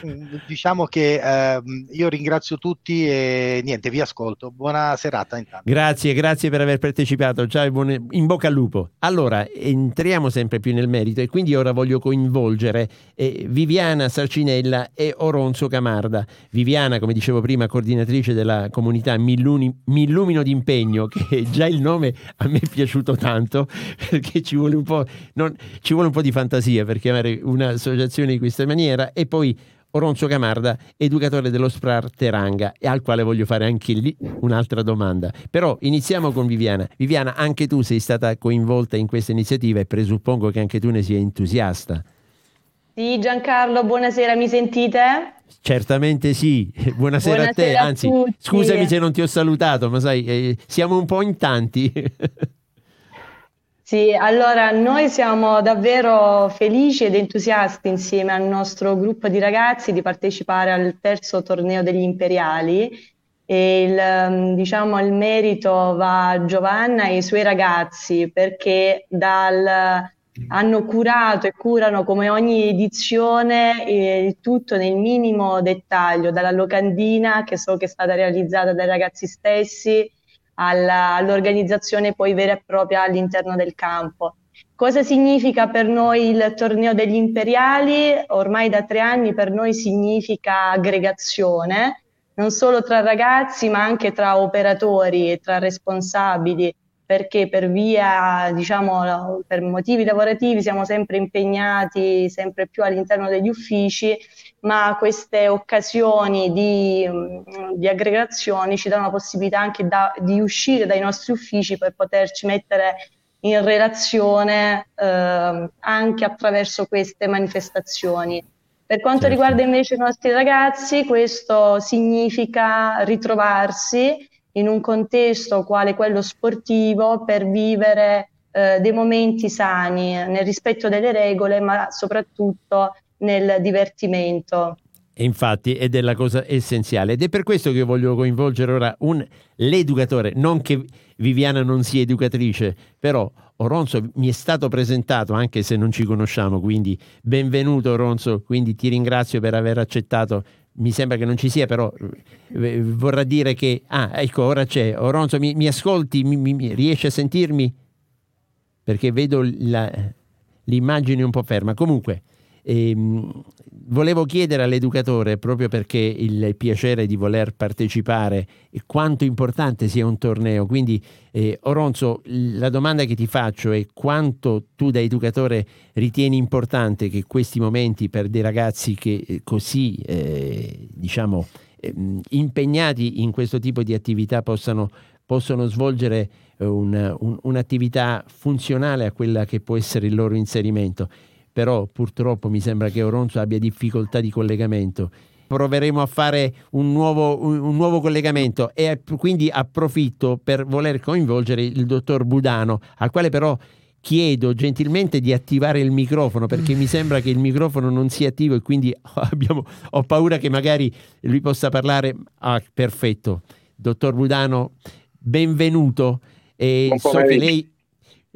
diciamo 0.46 0.84
che 0.84 1.20
eh, 1.22 1.62
io 1.90 2.08
ringrazio 2.08 2.58
tutti 2.58 3.08
e 3.08 3.60
niente 3.64 3.90
vi 3.90 4.00
ascolto. 4.00 4.50
Buona 4.50 4.94
serata 4.96 5.38
intanto. 5.38 5.64
Grazie 5.64 6.12
grazie 6.12 6.50
per 6.50 6.60
aver 6.60 6.78
partecipato. 6.78 7.46
Ciao 7.46 7.70
buone, 7.70 8.04
in 8.10 8.26
bocca 8.26 8.48
al 8.48 8.54
lupo. 8.54 8.90
Allora 9.00 9.46
entriamo 9.48 10.28
sempre 10.28 10.60
più 10.60 10.74
nel 10.74 10.88
merito 10.88 11.20
e 11.20 11.26
quindi 11.26 11.54
ora 11.54 11.72
voglio 11.72 11.98
coinvolgere 11.98 12.88
eh, 13.14 13.46
Viviana 13.48 14.08
Sarcinella 14.08 14.90
e 14.94 15.14
Oronzo 15.16 15.68
Camarda. 15.68 16.26
Viviana 16.50 16.98
come 16.98 17.14
dicevo 17.14 17.40
prima 17.40 17.66
coordinatrice 17.66 18.34
della 18.34 18.68
comunità 18.70 19.16
Millun 19.16 19.53
mi 19.56 20.02
illumino 20.02 20.42
d'impegno, 20.42 21.06
che 21.08 21.44
già 21.50 21.66
il 21.66 21.80
nome 21.80 22.14
a 22.36 22.48
me 22.48 22.58
è 22.58 22.68
piaciuto 22.68 23.16
tanto, 23.16 23.66
perché 24.10 24.42
ci 24.42 24.56
vuole 24.56 24.76
un 24.76 24.82
po', 24.82 25.04
non, 25.34 25.54
ci 25.80 25.92
vuole 25.92 26.08
un 26.08 26.14
po 26.14 26.22
di 26.22 26.32
fantasia 26.32 26.84
per 26.84 26.98
chiamare 26.98 27.40
un'associazione 27.42 28.32
di 28.32 28.38
questa 28.38 28.66
maniera, 28.66 29.12
e 29.12 29.26
poi 29.26 29.56
Oronzo 29.96 30.26
Camarda, 30.26 30.76
educatore 30.96 31.50
dello 31.50 31.68
SPRAR 31.68 32.10
Teranga, 32.10 32.72
e 32.78 32.88
al 32.88 33.00
quale 33.00 33.22
voglio 33.22 33.44
fare 33.44 33.64
anche 33.64 33.92
lì 33.92 34.16
un'altra 34.40 34.82
domanda. 34.82 35.32
Però 35.48 35.76
iniziamo 35.80 36.32
con 36.32 36.46
Viviana. 36.46 36.88
Viviana, 36.96 37.36
anche 37.36 37.68
tu 37.68 37.80
sei 37.82 38.00
stata 38.00 38.36
coinvolta 38.36 38.96
in 38.96 39.06
questa 39.06 39.30
iniziativa 39.30 39.78
e 39.78 39.86
presuppongo 39.86 40.50
che 40.50 40.58
anche 40.58 40.80
tu 40.80 40.90
ne 40.90 41.02
sia 41.02 41.18
entusiasta. 41.18 42.02
Sì, 42.96 43.18
Giancarlo, 43.18 43.82
buonasera, 43.82 44.36
mi 44.36 44.46
sentite? 44.46 45.34
Certamente 45.60 46.32
sì, 46.32 46.72
buonasera, 46.94 46.94
buonasera 46.94 47.42
a 47.42 47.52
te, 47.52 47.74
anzi 47.74 48.06
a 48.06 48.32
scusami 48.38 48.86
se 48.86 48.98
non 49.00 49.12
ti 49.12 49.20
ho 49.20 49.26
salutato, 49.26 49.90
ma 49.90 49.98
sai, 49.98 50.24
eh, 50.24 50.56
siamo 50.68 50.96
un 50.96 51.04
po' 51.04 51.20
in 51.20 51.36
tanti. 51.36 51.92
Sì, 53.86 54.14
allora 54.18 54.70
noi 54.70 55.10
siamo 55.10 55.60
davvero 55.60 56.48
felici 56.48 57.04
ed 57.04 57.14
entusiasti 57.14 57.88
insieme 57.88 58.32
al 58.32 58.44
nostro 58.44 58.96
gruppo 58.96 59.28
di 59.28 59.38
ragazzi 59.38 59.92
di 59.92 60.00
partecipare 60.00 60.72
al 60.72 60.96
terzo 61.02 61.42
torneo 61.42 61.82
degli 61.82 62.00
imperiali 62.00 62.90
e 63.44 63.82
il, 63.82 64.30
mm, 64.30 64.54
diciamo, 64.54 64.98
il 65.00 65.12
merito 65.12 65.70
va 65.96 66.30
a 66.30 66.44
Giovanna 66.46 67.08
e 67.08 67.16
ai 67.16 67.22
suoi 67.22 67.42
ragazzi 67.42 68.30
perché 68.32 69.04
dal 69.10 70.13
hanno 70.48 70.84
curato 70.84 71.46
e 71.46 71.52
curano 71.52 72.04
come 72.04 72.28
ogni 72.28 72.68
edizione 72.68 73.86
eh, 73.86 74.24
il 74.26 74.40
tutto 74.40 74.76
nel 74.76 74.96
minimo 74.96 75.62
dettaglio, 75.62 76.32
dalla 76.32 76.50
locandina 76.50 77.44
che 77.44 77.56
so 77.56 77.76
che 77.76 77.84
è 77.84 77.88
stata 77.88 78.14
realizzata 78.14 78.72
dai 78.72 78.86
ragazzi 78.86 79.26
stessi 79.26 80.10
alla, 80.54 81.14
all'organizzazione 81.14 82.14
poi 82.14 82.34
vera 82.34 82.52
e 82.52 82.62
propria 82.64 83.02
all'interno 83.02 83.54
del 83.54 83.74
campo. 83.74 84.36
Cosa 84.74 85.02
significa 85.02 85.68
per 85.68 85.86
noi 85.86 86.30
il 86.30 86.54
torneo 86.56 86.94
degli 86.94 87.14
imperiali? 87.14 88.12
Ormai 88.28 88.68
da 88.68 88.82
tre 88.82 89.00
anni 89.00 89.34
per 89.34 89.52
noi 89.52 89.72
significa 89.72 90.70
aggregazione, 90.70 92.02
non 92.34 92.50
solo 92.50 92.82
tra 92.82 93.00
ragazzi 93.00 93.68
ma 93.68 93.84
anche 93.84 94.12
tra 94.12 94.38
operatori 94.38 95.30
e 95.30 95.38
tra 95.38 95.58
responsabili 95.58 96.74
perché 97.06 97.48
per 97.48 97.70
via, 97.70 98.50
diciamo, 98.54 99.42
per 99.46 99.60
motivi 99.60 100.04
lavorativi 100.04 100.62
siamo 100.62 100.84
sempre 100.84 101.16
impegnati 101.18 102.30
sempre 102.30 102.66
più 102.66 102.82
all'interno 102.82 103.28
degli 103.28 103.48
uffici, 103.48 104.16
ma 104.60 104.96
queste 104.98 105.48
occasioni 105.48 106.52
di, 106.52 107.08
di 107.76 107.88
aggregazioni 107.88 108.76
ci 108.78 108.88
danno 108.88 109.04
la 109.04 109.10
possibilità 109.10 109.60
anche 109.60 109.86
da, 109.86 110.12
di 110.18 110.40
uscire 110.40 110.86
dai 110.86 111.00
nostri 111.00 111.32
uffici 111.32 111.76
per 111.76 111.94
poterci 111.94 112.46
mettere 112.46 112.96
in 113.40 113.62
relazione 113.62 114.88
eh, 114.94 115.70
anche 115.78 116.24
attraverso 116.24 116.86
queste 116.86 117.26
manifestazioni. 117.26 118.42
Per 118.86 119.00
quanto 119.00 119.22
certo. 119.22 119.34
riguarda 119.34 119.62
invece 119.62 119.94
i 119.94 119.98
nostri 119.98 120.30
ragazzi, 120.30 121.04
questo 121.04 121.80
significa 121.80 123.02
ritrovarsi 123.04 124.28
in 124.56 124.68
un 124.68 124.80
contesto 124.80 125.64
quale 125.64 125.94
quello 125.94 126.22
sportivo 126.22 127.24
per 127.24 127.48
vivere 127.48 128.30
eh, 128.50 128.78
dei 128.80 128.92
momenti 128.92 129.48
sani 129.48 130.12
nel 130.12 130.44
rispetto 130.44 130.88
delle 130.88 131.12
regole, 131.12 131.60
ma 131.60 131.88
soprattutto 131.90 132.94
nel 133.18 133.60
divertimento. 133.60 134.76
Infatti 135.16 135.74
ed 135.76 135.94
è 135.94 136.00
la 136.00 136.14
cosa 136.14 136.44
essenziale 136.46 137.12
ed 137.12 137.22
è 137.22 137.28
per 137.28 137.44
questo 137.44 137.70
che 137.70 137.82
voglio 137.82 138.16
coinvolgere 138.16 138.72
ora 138.72 138.96
un, 139.00 139.24
l'educatore, 139.56 140.32
non 140.34 140.60
che 140.60 140.84
Viviana 141.16 141.62
non 141.62 141.84
sia 141.84 142.02
educatrice, 142.02 142.74
però 142.98 143.30
Oronzo 143.56 144.10
mi 144.14 144.28
è 144.28 144.32
stato 144.32 144.68
presentato 144.68 145.32
anche 145.32 145.62
se 145.62 145.76
non 145.76 145.92
ci 145.92 146.02
conosciamo, 146.02 146.60
quindi 146.60 146.98
benvenuto 147.22 147.92
Oronzo, 147.92 148.42
quindi 148.42 148.74
ti 148.74 148.88
ringrazio 148.88 149.38
per 149.38 149.54
aver 149.54 149.78
accettato 149.78 150.42
mi 150.76 150.90
sembra 150.90 151.16
che 151.16 151.24
non 151.24 151.36
ci 151.36 151.48
sia, 151.48 151.66
però 151.66 151.92
eh, 152.48 152.82
vorrà 152.82 153.22
dire 153.22 153.54
che... 153.54 153.82
Ah, 153.86 154.10
ecco, 154.14 154.42
ora 154.42 154.64
c'è. 154.64 154.98
Oronzo, 154.98 155.38
mi, 155.38 155.54
mi 155.54 155.66
ascolti? 155.66 156.24
Mi, 156.24 156.36
mi, 156.36 156.74
riesci 156.74 157.06
a 157.06 157.10
sentirmi? 157.10 157.72
Perché 158.82 159.12
vedo 159.12 159.42
la, 159.58 159.90
l'immagine 160.64 161.22
un 161.22 161.30
po' 161.30 161.42
ferma. 161.42 161.74
Comunque, 161.74 162.22
ehm, 162.64 163.42
volevo 163.86 164.24
chiedere 164.24 164.62
all'educatore, 164.62 165.36
proprio 165.36 165.68
perché 165.68 165.98
il 165.98 166.56
piacere 166.56 167.06
di 167.06 167.16
voler 167.16 167.52
partecipare, 167.54 168.46
quanto 168.86 169.24
importante 169.24 169.88
sia 169.88 170.06
un 170.06 170.18
torneo. 170.18 170.66
Quindi, 170.66 171.02
eh, 171.30 171.58
Oronzo, 171.62 172.22
la 172.24 172.70
domanda 172.70 173.04
che 173.04 173.14
ti 173.14 173.26
faccio 173.26 173.72
è 173.72 173.86
quanto 173.92 174.64
tu 174.74 174.90
da 174.90 175.00
educatore 175.00 175.66
ritieni 175.92 176.36
importante 176.36 177.08
che 177.08 177.24
questi 177.26 177.60
momenti 177.60 178.08
per 178.08 178.28
dei 178.28 178.42
ragazzi 178.42 178.94
che 178.94 179.22
eh, 179.26 179.40
così, 179.44 179.96
eh, 179.96 180.88
diciamo, 180.90 181.46
ehm, 181.80 182.20
impegnati 182.30 183.22
in 183.22 183.30
questo 183.30 183.58
tipo 183.58 183.82
di 183.82 183.92
attività 183.92 184.42
possano, 184.42 184.88
possano 185.24 185.66
svolgere 185.66 186.30
un, 186.58 187.16
un, 187.18 187.36
un'attività 187.42 188.24
funzionale 188.26 189.06
a 189.06 189.12
quella 189.12 189.44
che 189.44 189.60
può 189.60 189.76
essere 189.76 190.06
il 190.06 190.14
loro 190.14 190.36
inserimento 190.36 191.08
però 191.54 191.86
purtroppo 191.86 192.50
mi 192.50 192.58
sembra 192.58 192.88
che 192.88 193.00
Oronzo 193.04 193.38
abbia 193.38 193.60
difficoltà 193.60 194.20
di 194.20 194.28
collegamento. 194.28 195.08
Proveremo 195.46 196.02
a 196.02 196.06
fare 196.06 196.52
un 196.70 196.90
nuovo, 196.90 197.40
un 197.44 197.76
nuovo 197.76 198.00
collegamento 198.00 198.72
e 198.74 199.00
quindi 199.16 199.48
approfitto 199.48 200.36
per 200.42 200.66
voler 200.66 200.98
coinvolgere 200.98 201.62
il 201.62 201.86
dottor 201.86 202.24
Budano, 202.24 202.80
al 202.96 203.12
quale 203.12 203.28
però 203.28 203.56
chiedo 204.00 204.52
gentilmente 204.52 205.20
di 205.20 205.32
attivare 205.32 205.78
il 205.78 205.92
microfono 205.92 206.46
perché 206.46 206.74
mi 206.74 206.86
sembra 206.86 207.20
che 207.20 207.30
il 207.30 207.38
microfono 207.38 207.88
non 207.88 208.08
sia 208.08 208.30
attivo 208.30 208.56
e 208.56 208.60
quindi 208.60 208.92
abbiamo, 209.14 209.64
ho 209.90 210.02
paura 210.02 210.38
che 210.38 210.50
magari 210.50 210.92
lui 211.20 211.40
possa 211.40 211.68
parlare. 211.68 212.16
Ah, 212.40 212.60
perfetto. 212.74 213.42
Dottor 213.76 214.12
Budano, 214.12 214.72
benvenuto. 215.16 216.20
E 216.56 216.92
so 216.98 217.10
che 217.10 217.36
lei 217.38 217.73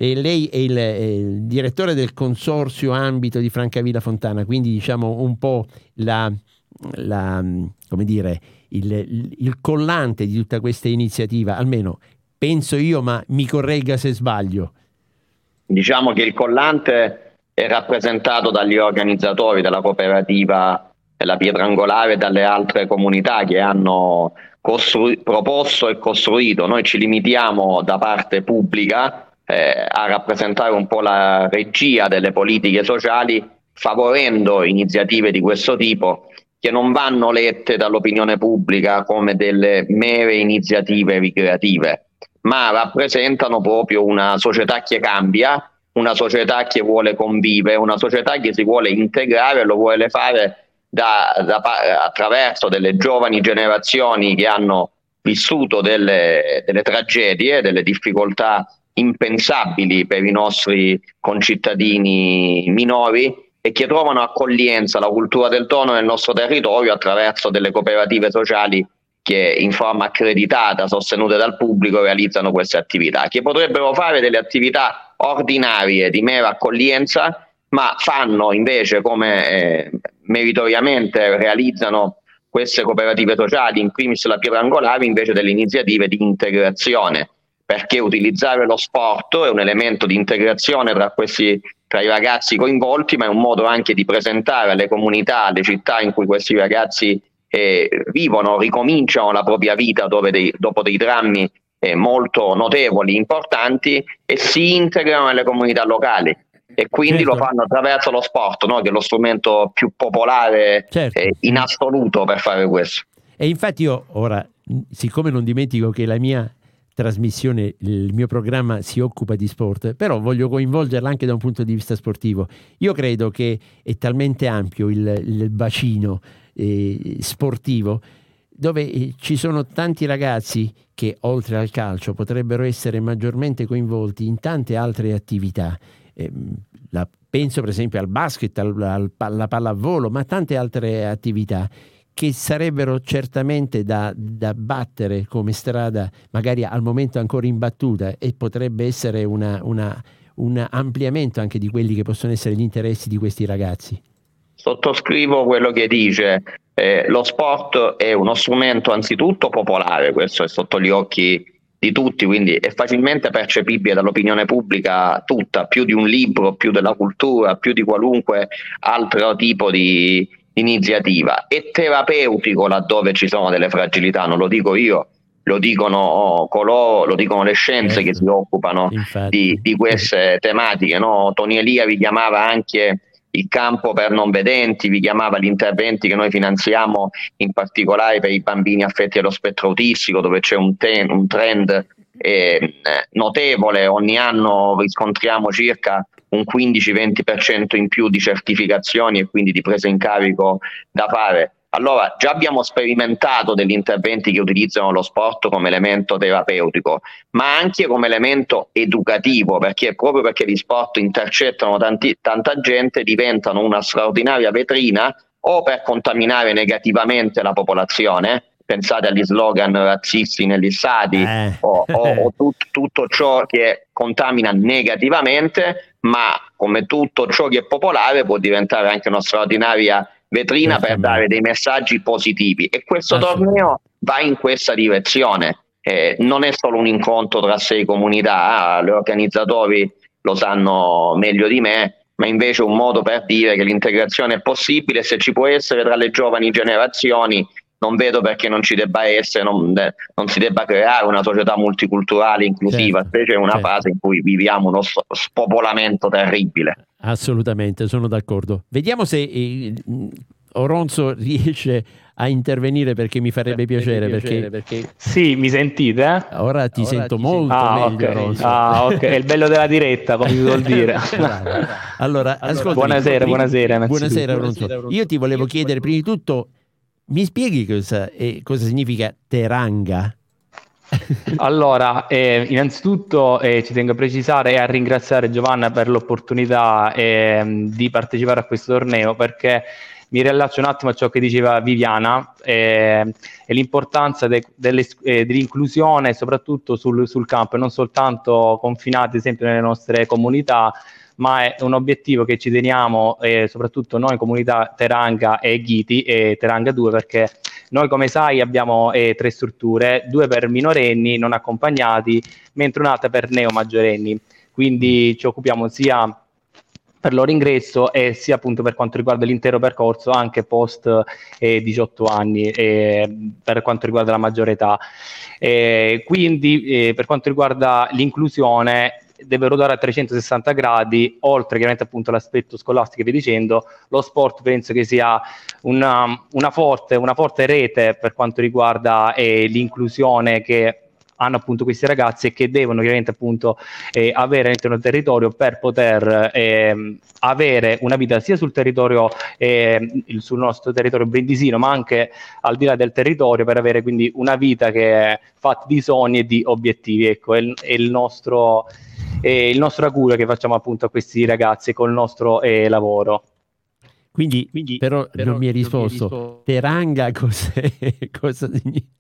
e 0.01 0.15
lei 0.15 0.47
è 0.47 0.57
il, 0.57 0.77
è 0.77 0.95
il, 0.95 1.43
direttore 1.43 1.93
del 1.93 2.15
consorzio 2.15 2.93
ambito 2.93 3.41
di 3.41 3.51
Francavilla 3.51 3.99
Fontana, 3.99 4.45
quindi 4.45 4.71
diciamo 4.71 5.21
un 5.23 5.37
po' 5.39 5.67
la, 5.95 6.33
la 6.93 7.45
dire, 7.97 8.41
il, 8.69 9.35
il, 9.39 9.61
collante 9.61 10.25
di 10.25 10.37
tutta 10.37 10.61
questa 10.61 10.87
iniziativa, 10.87 11.57
almeno 11.57 11.99
penso 12.39 12.77
io, 12.77 13.03
ma 13.03 13.21
mi 13.29 13.45
corregga 13.45 13.97
se 13.97 14.13
sbaglio. 14.13 14.73
Diciamo 15.67 16.13
che 16.13 16.23
il 16.23 16.33
collante 16.33 17.33
è 17.53 17.67
rappresentato 17.67 18.53
dagli 18.53 18.77
organizzatori 18.77 19.63
della 19.63 19.81
cooperativa 19.81 20.93
La 21.17 21.37
Pietrangolare 21.37 22.13
e 22.13 22.17
dalle 22.17 22.45
altre 22.45 22.87
comunità 22.87 23.43
che 23.43 23.59
hanno 23.59 24.33
costru- 24.61 25.21
proposto 25.25 25.89
e 25.89 25.99
costruito. 25.99 26.69
Noi 26.69 26.85
ci 26.85 26.99
limitiamo 26.99 27.83
da 27.83 27.99
parte 27.99 28.43
pubblica 28.43 29.28
eh, 29.51 29.87
a 29.89 30.07
rappresentare 30.07 30.73
un 30.73 30.87
po' 30.87 31.01
la 31.01 31.49
regia 31.49 32.07
delle 32.07 32.33
politiche 32.33 32.85
sociali 32.85 33.43
favorendo 33.73 34.63
iniziative 34.63 35.31
di 35.31 35.41
questo 35.41 35.75
tipo 35.77 36.27
che 36.61 36.71
non 36.71 36.93
vanno 36.93 37.31
lette 37.31 37.79
dall'opinione 37.79 38.37
pubblica 38.37 39.05
come 39.05 39.37
delle 39.37 39.87
mere 39.89 40.35
iniziative 40.35 41.19
ricreative, 41.19 42.09
ma 42.43 42.71
rappresentano 42.73 43.63
proprio 43.63 44.05
una 44.05 44.37
società 44.37 44.83
che 44.83 44.99
cambia, 44.99 45.71
una 45.93 46.15
società 46.15 46.65
che 46.65 46.83
vuole 46.83 47.15
convivere, 47.15 47.77
una 47.77 47.97
società 47.97 48.39
che 48.41 48.53
si 48.53 48.65
vuole 48.65 48.91
integrare 48.91 49.61
e 49.63 49.65
lo 49.65 49.77
vuole 49.77 50.11
fare 50.11 50.67
da, 50.89 51.33
da, 51.47 51.63
attraverso 52.05 52.69
delle 52.69 52.97
giovani 52.97 53.41
generazioni 53.41 54.35
che 54.35 54.47
hanno 54.47 54.91
vissuto 55.23 55.81
delle, 55.81 56.65
delle 56.67 56.83
tragedie, 56.83 57.63
delle 57.63 57.83
difficoltà 57.83 58.67
impensabili 58.99 60.07
per 60.07 60.25
i 60.25 60.31
nostri 60.31 61.01
concittadini 61.21 62.65
minori 62.69 63.35
e 63.61 63.73
che 63.73 63.87
trovano 63.87 64.21
accoglienza 64.21 64.99
alla 64.99 65.09
cultura 65.09 65.49
del 65.49 65.67
tono 65.67 65.93
nel 65.93 66.05
nostro 66.05 66.33
territorio 66.33 66.93
attraverso 66.93 67.51
delle 67.51 67.71
cooperative 67.71 68.31
sociali 68.31 68.87
che 69.23 69.57
in 69.59 69.73
forma 69.73 70.07
accreditata, 70.07 70.87
sostenute 70.87 71.37
dal 71.37 71.59
pubblico, 71.59 72.03
realizzano 72.03 72.51
queste 72.51 72.79
attività, 72.79 73.29
che 73.29 73.43
potrebbero 73.43 73.93
fare 73.93 74.21
delle 74.21 74.39
attività 74.39 75.13
ordinarie 75.19 76.09
di 76.09 76.23
mera 76.23 76.49
accoglienza, 76.49 77.47
ma 77.71 77.95
fanno 77.99 78.53
invece 78.55 79.03
come 79.03 79.51
eh, 79.51 79.91
meritoriamente 80.23 81.37
realizzano 81.37 82.23
queste 82.49 82.83
cooperative 82.83 83.35
sociali, 83.37 83.81
in 83.81 83.91
primis 83.91 84.25
la 84.25 84.39
pietra 84.39 84.61
angolare, 84.61 85.05
invece 85.05 85.35
delle 85.35 85.51
iniziative 85.51 86.09
di 86.09 86.23
integrazione, 86.23 87.29
perché 87.69 87.99
utilizzare 87.99 88.65
lo 88.65 88.79
sport 88.79 89.45
è 89.45 89.51
un 89.51 89.61
elemento 89.61 90.07
di 90.07 90.15
integrazione 90.15 90.95
tra, 90.95 91.11
questi, 91.11 91.61
tra 91.87 92.01
i 92.01 92.07
ragazzi 92.07 92.57
coinvolti, 92.57 93.19
ma 93.19 93.27
è 93.27 93.29
un 93.29 93.43
modo 93.43 93.67
anche 93.67 93.93
di 93.93 94.07
presentare 94.07 94.71
alle 94.71 94.89
comunità, 94.89 95.45
alle 95.45 95.61
città 95.63 96.01
in 96.01 96.15
cui 96.15 96.25
questi 96.25 96.57
ragazzi 96.57 97.21
eh, 97.47 97.91
vivono, 98.11 98.57
ricominciano 98.57 99.33
la 99.33 99.43
propria 99.43 99.75
vita 99.75 100.09
dei, 100.31 100.51
dopo 100.57 100.81
dei 100.81 100.97
drammi 100.97 101.47
eh, 101.79 101.95
molto 101.95 102.55
notevoli, 102.55 103.17
importanti 103.17 104.03
e 104.25 104.39
si 104.39 104.75
integrano 104.75 105.27
nelle 105.27 105.45
comunità 105.45 105.85
locali 105.85 106.35
e 106.75 106.89
quindi 106.89 107.23
certo. 107.25 107.35
lo 107.35 107.45
fanno 107.45 107.63
attraverso 107.65 108.11
lo 108.11 108.23
sport, 108.23 108.65
no? 108.65 108.81
che 108.81 108.89
è 108.89 108.93
lo 108.93 109.01
strumento 109.01 109.73
più 109.75 109.91
popolare 109.95 110.87
certo. 110.89 111.19
eh, 111.19 111.35
in 111.41 111.59
assoluto 111.59 112.25
per 112.25 112.39
fare 112.39 112.67
questo. 112.67 113.03
E 113.37 113.47
infatti 113.47 113.83
io 113.83 114.07
ora, 114.13 114.43
siccome 114.91 115.29
non 115.29 115.45
dimentico 115.45 115.91
che 115.91 116.07
la 116.07 116.19
mia 116.19 116.51
trasmissione, 116.99 117.77
il 117.79 118.13
mio 118.13 118.27
programma 118.27 118.83
si 118.83 118.99
occupa 118.99 119.37
di 119.37 119.47
sport, 119.47 119.95
però 119.95 120.19
voglio 120.19 120.49
coinvolgerla 120.49 121.09
anche 121.09 121.27
da 121.27 121.33
un 121.33 121.39
punto 121.39 121.63
di 121.63 121.73
vista 121.73 121.95
sportivo. 121.95 122.49
Io 122.79 122.93
credo 122.93 123.31
che 123.31 123.57
è 123.85 123.97
talmente 123.97 124.49
ampio 124.49 124.89
il, 124.89 125.07
il 125.25 125.51
bacino 125.51 126.19
eh, 126.55 127.19
sportivo 127.21 128.01
dove 128.49 128.91
eh, 128.91 129.15
ci 129.17 129.37
sono 129.37 129.65
tanti 129.65 130.07
ragazzi 130.07 130.75
che 130.93 131.19
oltre 131.21 131.59
al 131.59 131.71
calcio 131.71 132.15
potrebbero 132.15 132.65
essere 132.65 132.99
maggiormente 132.99 133.65
coinvolti 133.65 134.27
in 134.27 134.41
tante 134.41 134.75
altre 134.75 135.13
attività. 135.13 135.79
Eh, 136.15 136.33
la, 136.91 137.09
penso 137.31 137.61
per 137.61 137.71
esempio 137.71 138.01
al 138.01 138.09
basket, 138.09 138.59
al, 138.59 138.83
al, 138.83 139.13
alla 139.19 139.47
pallavolo, 139.47 140.11
ma 140.11 140.25
tante 140.25 140.57
altre 140.57 141.07
attività 141.07 141.71
che 142.19 142.33
sarebbero 142.33 142.99
certamente 142.99 143.85
da, 143.85 144.13
da, 144.13 144.53
battere 144.53 145.25
come 145.29 145.53
strada, 145.53 146.11
magari 146.33 146.65
al 146.65 146.83
momento 146.83 147.21
ancora 147.21 147.47
imbattuta, 147.47 148.15
e 148.19 148.35
potrebbe 148.37 148.85
essere 148.85 149.23
una, 149.23 149.61
una, 149.63 149.97
un 150.35 150.67
ampliamento 150.69 151.39
anche 151.39 151.61
di 151.61 151.69
quelli 151.69 151.95
che 151.95 152.03
possono 152.03 152.33
essere 152.33 152.57
gli 152.57 152.61
interessi 152.61 153.09
di 153.09 153.19
questi 153.19 153.47
ragazzi. 153.47 154.03
Sottoscrivo 154.53 155.45
quello 155.45 155.71
che 155.71 155.87
dice. 155.87 156.43
Eh, 156.75 157.05
lo 157.07 157.23
sport 157.23 157.95
è 157.95 158.15
uno 158.15 158.35
strumento 158.35 158.91
anzitutto 158.91 159.49
popolare, 159.49 160.13
questo 160.13 160.43
è 160.43 160.49
sotto 160.49 160.81
gli 160.81 160.91
occhi 160.91 161.45
di 161.79 161.93
tutti, 161.93 162.27
quindi 162.27 162.57
è 162.57 162.73
facilmente 162.73 163.31
percepibile 163.31 163.95
dall'opinione 163.95 164.45
pubblica 164.45 165.23
tutta, 165.25 165.67
più 165.67 165.85
di 165.85 165.93
un 165.93 166.09
libro, 166.09 166.55
più 166.55 166.73
della 166.73 166.95
cultura, 166.95 167.55
più 167.55 167.73
di 167.73 167.83
qualunque 167.83 168.49
altro 168.81 169.37
tipo 169.37 169.71
di 169.71 170.29
iniziativa. 170.59 171.47
È 171.47 171.71
terapeutico 171.71 172.67
laddove 172.67 173.13
ci 173.13 173.29
sono 173.29 173.51
delle 173.51 173.69
fragilità, 173.69 174.27
non 174.27 174.39
lo 174.39 174.49
dico 174.49 174.75
io, 174.75 175.09
lo 175.45 175.59
dicono 175.59 176.47
coloro, 176.49 177.07
lo 177.07 177.15
dicono 177.15 177.43
le 177.43 177.53
scienze 177.53 178.03
che 178.03 178.15
si 178.15 178.25
occupano 178.27 178.91
di, 179.29 179.59
di, 179.63 179.75
queste 179.75 180.39
tematiche. 180.41 180.99
No? 180.99 181.33
Tony 181.35 181.57
Elia 181.57 181.87
vi 181.87 181.97
chiamava 181.97 182.47
anche 182.47 183.01
il 183.31 183.47
campo 183.49 183.93
per 183.93 184.11
non 184.11 184.31
vedenti, 184.31 184.89
vi 184.89 185.01
chiamava 185.01 185.39
gli 185.39 185.47
interventi 185.47 186.09
che 186.09 186.15
noi 186.15 186.31
finanziamo 186.31 187.11
in 187.37 187.53
particolare 187.53 188.21
per 188.21 188.31
i 188.31 188.41
bambini 188.41 188.83
affetti 188.85 189.19
allo 189.19 189.31
spettro 189.31 189.69
autistico, 189.69 190.21
dove 190.21 190.41
c'è 190.41 190.57
un, 190.57 190.77
ten, 190.77 191.11
un 191.11 191.27
trend 191.27 191.87
eh, 192.17 192.75
notevole, 193.13 193.87
ogni 193.87 194.17
anno 194.17 194.77
riscontriamo 194.79 195.51
circa 195.51 196.07
un 196.31 196.43
15-20% 196.51 197.77
in 197.77 197.89
più 197.89 198.09
di 198.09 198.19
certificazioni 198.19 199.21
e 199.21 199.27
quindi 199.27 199.53
di 199.53 199.61
presa 199.61 199.89
in 199.89 199.99
carico 199.99 200.59
da 200.91 201.07
fare. 201.09 201.53
Allora, 201.71 202.15
già 202.19 202.31
abbiamo 202.31 202.63
sperimentato 202.63 203.53
degli 203.53 203.73
interventi 203.73 204.33
che 204.33 204.41
utilizzano 204.41 204.91
lo 204.91 205.03
sport 205.03 205.49
come 205.51 205.69
elemento 205.69 206.17
terapeutico, 206.17 207.03
ma 207.31 207.59
anche 207.59 207.87
come 207.87 208.07
elemento 208.07 208.71
educativo, 208.73 209.59
perché 209.59 209.95
proprio 209.95 210.23
perché 210.23 210.47
gli 210.47 210.57
sport 210.57 210.97
intercettano 210.97 211.77
tanti, 211.77 212.17
tanta 212.23 212.59
gente, 212.61 213.03
diventano 213.03 213.63
una 213.63 213.83
straordinaria 213.83 214.51
vetrina 214.51 215.15
o 215.41 215.63
per 215.63 215.83
contaminare 215.83 216.55
negativamente 216.55 217.43
la 217.43 217.53
popolazione, 217.53 218.45
pensate 218.65 219.09
agli 219.09 219.25
slogan 219.25 219.73
razzisti 219.73 220.45
negli 220.45 220.71
stadi 220.71 221.23
eh. 221.23 221.57
o, 221.61 221.85
o, 221.87 222.09
o 222.25 222.33
tut, 222.37 222.67
tutto 222.71 223.07
ciò 223.09 223.47
che 223.47 223.89
contamina 223.93 224.53
negativamente, 224.53 225.88
ma 226.01 226.41
come 226.57 226.87
tutto 226.87 227.27
ciò 227.29 227.49
che 227.49 227.61
è 227.61 227.65
popolare 227.65 228.25
può 228.25 228.39
diventare 228.39 228.89
anche 228.89 229.09
una 229.09 229.21
straordinaria 229.21 230.09
vetrina 230.29 230.79
per 230.79 230.99
dare 230.99 231.27
dei 231.27 231.41
messaggi 231.41 232.01
positivi. 232.01 232.67
E 232.67 232.85
questo 232.85 233.19
torneo 233.19 233.81
va 234.01 234.21
in 234.21 234.37
questa 234.37 234.75
direzione. 234.75 235.59
Eh, 235.81 236.17
non 236.19 236.45
è 236.45 236.51
solo 236.53 236.79
un 236.79 236.87
incontro 236.87 237.41
tra 237.41 237.57
sei 237.57 237.85
comunità, 237.85 238.77
ah, 238.77 238.83
gli 238.83 238.91
organizzatori 238.91 239.91
lo 240.21 240.35
sanno 240.35 241.15
meglio 241.17 241.49
di 241.49 241.61
me, 241.61 242.05
ma 242.17 242.27
invece 242.27 242.63
un 242.63 242.77
modo 242.77 243.03
per 243.03 243.25
dire 243.25 243.55
che 243.55 243.65
l'integrazione 243.65 244.35
è 244.35 244.41
possibile 244.41 245.03
se 245.03 245.19
ci 245.19 245.33
può 245.33 245.47
essere 245.47 245.83
tra 245.83 245.97
le 245.97 246.11
giovani 246.11 246.51
generazioni 246.51 247.47
non 247.81 247.97
vedo 247.97 248.21
perché 248.21 248.49
non 248.49 248.63
ci 248.63 248.75
debba 248.75 249.07
essere, 249.07 249.45
non, 249.45 249.73
non 249.73 250.29
si 250.29 250.39
debba 250.39 250.65
creare 250.65 251.07
una 251.07 251.23
società 251.23 251.57
multiculturale 251.57 252.45
inclusiva, 252.45 253.03
certo, 253.03 253.17
specie 253.17 253.35
in 253.35 253.41
una 253.41 253.53
certo. 253.53 253.67
fase 253.67 253.89
in 253.91 253.99
cui 254.01 254.21
viviamo 254.21 254.69
uno 254.69 254.81
spopolamento 254.83 256.09
terribile. 256.09 256.87
Assolutamente, 257.01 257.87
sono 257.87 258.09
d'accordo. 258.09 258.65
Vediamo 258.69 259.05
se 259.05 259.23
eh, 259.23 259.75
Oronzo 260.55 261.15
riesce 261.15 261.85
a 262.21 262.27
intervenire 262.27 262.95
perché 262.95 263.21
mi 263.21 263.31
farebbe 263.31 263.65
piacere, 263.65 264.09
piacere 264.09 264.51
perché, 264.51 264.79
perché... 264.81 264.93
Sì, 264.97 265.37
mi 265.37 265.49
sentite? 265.49 266.27
Ora 266.33 266.69
ti 266.69 266.81
Ora 266.81 266.89
sento 266.89 267.15
ti 267.15 267.23
molto 267.23 267.55
ah, 267.55 267.89
meglio 267.89 268.09
okay. 268.09 268.35
Ah, 268.41 268.87
ok, 268.87 268.99
è 268.99 269.15
il 269.15 269.25
bello 269.25 269.47
della 269.47 269.69
diretta, 269.69 270.17
come 270.17 270.31
si 270.31 270.41
vuol 270.41 270.63
dire. 270.63 270.97
allora, 271.99 272.41
ascolta, 272.41 272.75
buonasera, 272.75 273.25
buonasera, 273.25 273.87
buonasera 273.87 274.35
Oronzo. 274.35 274.87
Io 274.89 275.07
ti 275.07 275.17
volevo 275.17 275.45
chiedere 275.45 275.79
prima 275.79 275.95
di 275.95 276.03
tutto 276.03 276.49
mi 277.09 277.25
spieghi 277.25 277.67
cosa, 277.67 278.11
eh, 278.11 278.41
cosa 278.43 278.67
significa 278.67 279.15
teranga? 279.27 280.15
allora, 281.37 282.07
eh, 282.07 282.47
innanzitutto 282.49 283.41
eh, 283.41 283.63
ci 283.63 283.73
tengo 283.73 283.93
a 283.93 283.95
precisare 283.95 284.53
e 284.53 284.59
a 284.59 284.65
ringraziare 284.65 285.31
Giovanna 285.31 285.71
per 285.71 285.89
l'opportunità 285.89 286.93
eh, 286.93 287.43
di 287.69 287.91
partecipare 287.91 288.41
a 288.41 288.45
questo 288.45 288.73
torneo 288.73 289.15
perché 289.15 289.65
mi 290.11 290.23
riallaccio 290.23 290.61
un 290.61 290.67
attimo 290.67 290.91
a 290.91 290.95
ciò 290.95 291.11
che 291.11 291.21
diceva 291.21 291.61
Viviana 291.61 292.33
eh, 292.43 293.13
e 293.45 293.55
l'importanza 293.55 294.27
de, 294.27 294.43
eh, 295.03 295.27
dell'inclusione 295.27 296.15
soprattutto 296.15 296.77
sul, 296.77 297.07
sul 297.07 297.27
campo 297.27 297.57
e 297.57 297.59
non 297.59 297.71
soltanto 297.71 298.59
confinati 298.61 299.19
esempio 299.19 299.47
nelle 299.47 299.61
nostre 299.61 300.07
comunità 300.07 300.73
ma 301.19 301.55
è 301.55 301.63
un 301.63 301.75
obiettivo 301.75 302.25
che 302.25 302.39
ci 302.39 302.51
teniamo 302.51 303.19
eh, 303.21 303.47
soprattutto 303.49 303.99
noi 303.99 304.17
comunità 304.17 304.73
Teranga 304.77 305.39
e 305.41 305.61
Ghiti 305.61 306.03
e 306.03 306.37
Teranga 306.39 306.73
2 306.73 306.91
perché 306.91 307.29
noi 307.71 307.89
come 307.89 308.09
sai 308.09 308.41
abbiamo 308.41 308.93
eh, 308.93 309.15
tre 309.17 309.31
strutture, 309.31 310.05
due 310.09 310.27
per 310.27 310.49
minorenni 310.49 311.19
non 311.19 311.33
accompagnati, 311.33 312.23
mentre 312.55 312.83
un'altra 312.83 313.11
per 313.11 313.31
neomaggiorenni. 313.31 314.19
Quindi 314.51 315.17
ci 315.19 315.27
occupiamo 315.27 315.69
sia 315.69 316.23
per 317.01 317.13
loro 317.15 317.31
ingresso 317.31 317.93
e 317.93 318.13
sia 318.13 318.37
appunto 318.37 318.63
per 318.63 318.75
quanto 318.75 318.97
riguarda 318.97 319.25
l'intero 319.25 319.59
percorso 319.59 320.11
anche 320.11 320.43
post 320.43 320.91
eh, 321.39 321.63
18 321.63 322.05
anni 322.07 322.51
eh, 322.51 323.33
per 323.43 323.63
quanto 323.63 323.87
riguarda 323.87 324.11
la 324.13 324.19
maggiore 324.19 324.53
età. 324.53 324.79
Eh, 325.39 326.03
quindi 326.07 326.65
eh, 326.65 326.95
per 326.95 327.07
quanto 327.07 327.29
riguarda 327.29 327.89
l'inclusione 327.93 329.03
deve 329.25 329.49
ruotare 329.49 329.73
a 329.73 329.77
360 329.77 330.53
gradi, 330.53 331.17
oltre 331.21 331.57
chiaramente 331.57 331.85
appunto 331.85 332.11
l'aspetto 332.11 332.57
scolastico 332.57 333.01
e 333.01 333.05
via 333.05 333.13
dicendo, 333.13 333.65
lo 333.89 334.01
sport 334.03 334.43
penso 334.43 334.73
che 334.73 334.85
sia 334.85 335.21
una, 335.63 336.27
una, 336.33 336.51
forte, 336.51 336.97
una 336.97 337.15
forte, 337.15 337.47
rete 337.47 337.97
per 338.01 338.13
quanto 338.13 338.41
riguarda 338.41 339.15
eh, 339.15 339.47
l'inclusione 339.47 340.43
che 340.43 340.83
hanno 341.21 341.37
appunto 341.37 341.65
questi 341.65 341.87
ragazzi 341.87 342.29
e 342.29 342.33
che 342.33 342.51
devono 342.51 342.81
chiaramente 342.81 343.11
appunto 343.11 343.59
eh, 343.93 344.13
avere 344.15 344.49
all'interno 344.49 344.77
del 344.77 344.85
territorio 344.85 345.31
per 345.31 345.59
poter 345.59 346.31
eh, 346.33 346.97
avere 347.21 347.79
una 347.83 347.97
vita 347.97 348.21
sia 348.21 348.37
sul 348.37 348.53
territorio, 348.53 349.09
eh, 349.37 350.05
sul 350.19 350.39
nostro 350.39 350.73
territorio 350.73 351.07
brindisino, 351.07 351.59
ma 351.59 351.71
anche 351.71 352.11
al 352.43 352.57
di 352.57 352.65
là 352.65 352.77
del 352.77 352.93
territorio 352.93 353.45
per 353.45 353.57
avere 353.57 353.83
quindi 353.83 354.11
una 354.15 354.37
vita 354.37 354.71
che 354.71 354.93
è 354.93 355.21
fatta 355.35 355.65
di 355.67 355.81
sogni 355.81 356.21
e 356.21 356.25
di 356.25 356.43
obiettivi. 356.45 357.07
Ecco, 357.07 357.35
è, 357.35 357.43
è 357.63 357.73
il 357.73 357.91
nostro, 357.91 358.67
è 359.21 359.29
il 359.29 359.59
nostro 359.59 359.87
augurio 359.87 360.17
che 360.17 360.27
facciamo 360.27 360.55
appunto 360.55 360.87
a 360.87 360.91
questi 360.91 361.25
ragazzi 361.25 361.73
col 361.73 361.93
nostro 361.93 362.41
eh, 362.41 362.69
lavoro. 362.69 363.25
Quindi, 364.11 364.49
Quindi 364.51 364.79
però, 364.79 365.09
però, 365.11 365.31
non 365.31 365.39
mi 365.39 365.47
hai 365.47 365.53
risposto. 365.53 366.05
risposto. 366.05 366.43
Teranga 366.45 367.11
cos'è? 367.13 367.71
cosa 368.19 368.49
significa? 368.53 368.97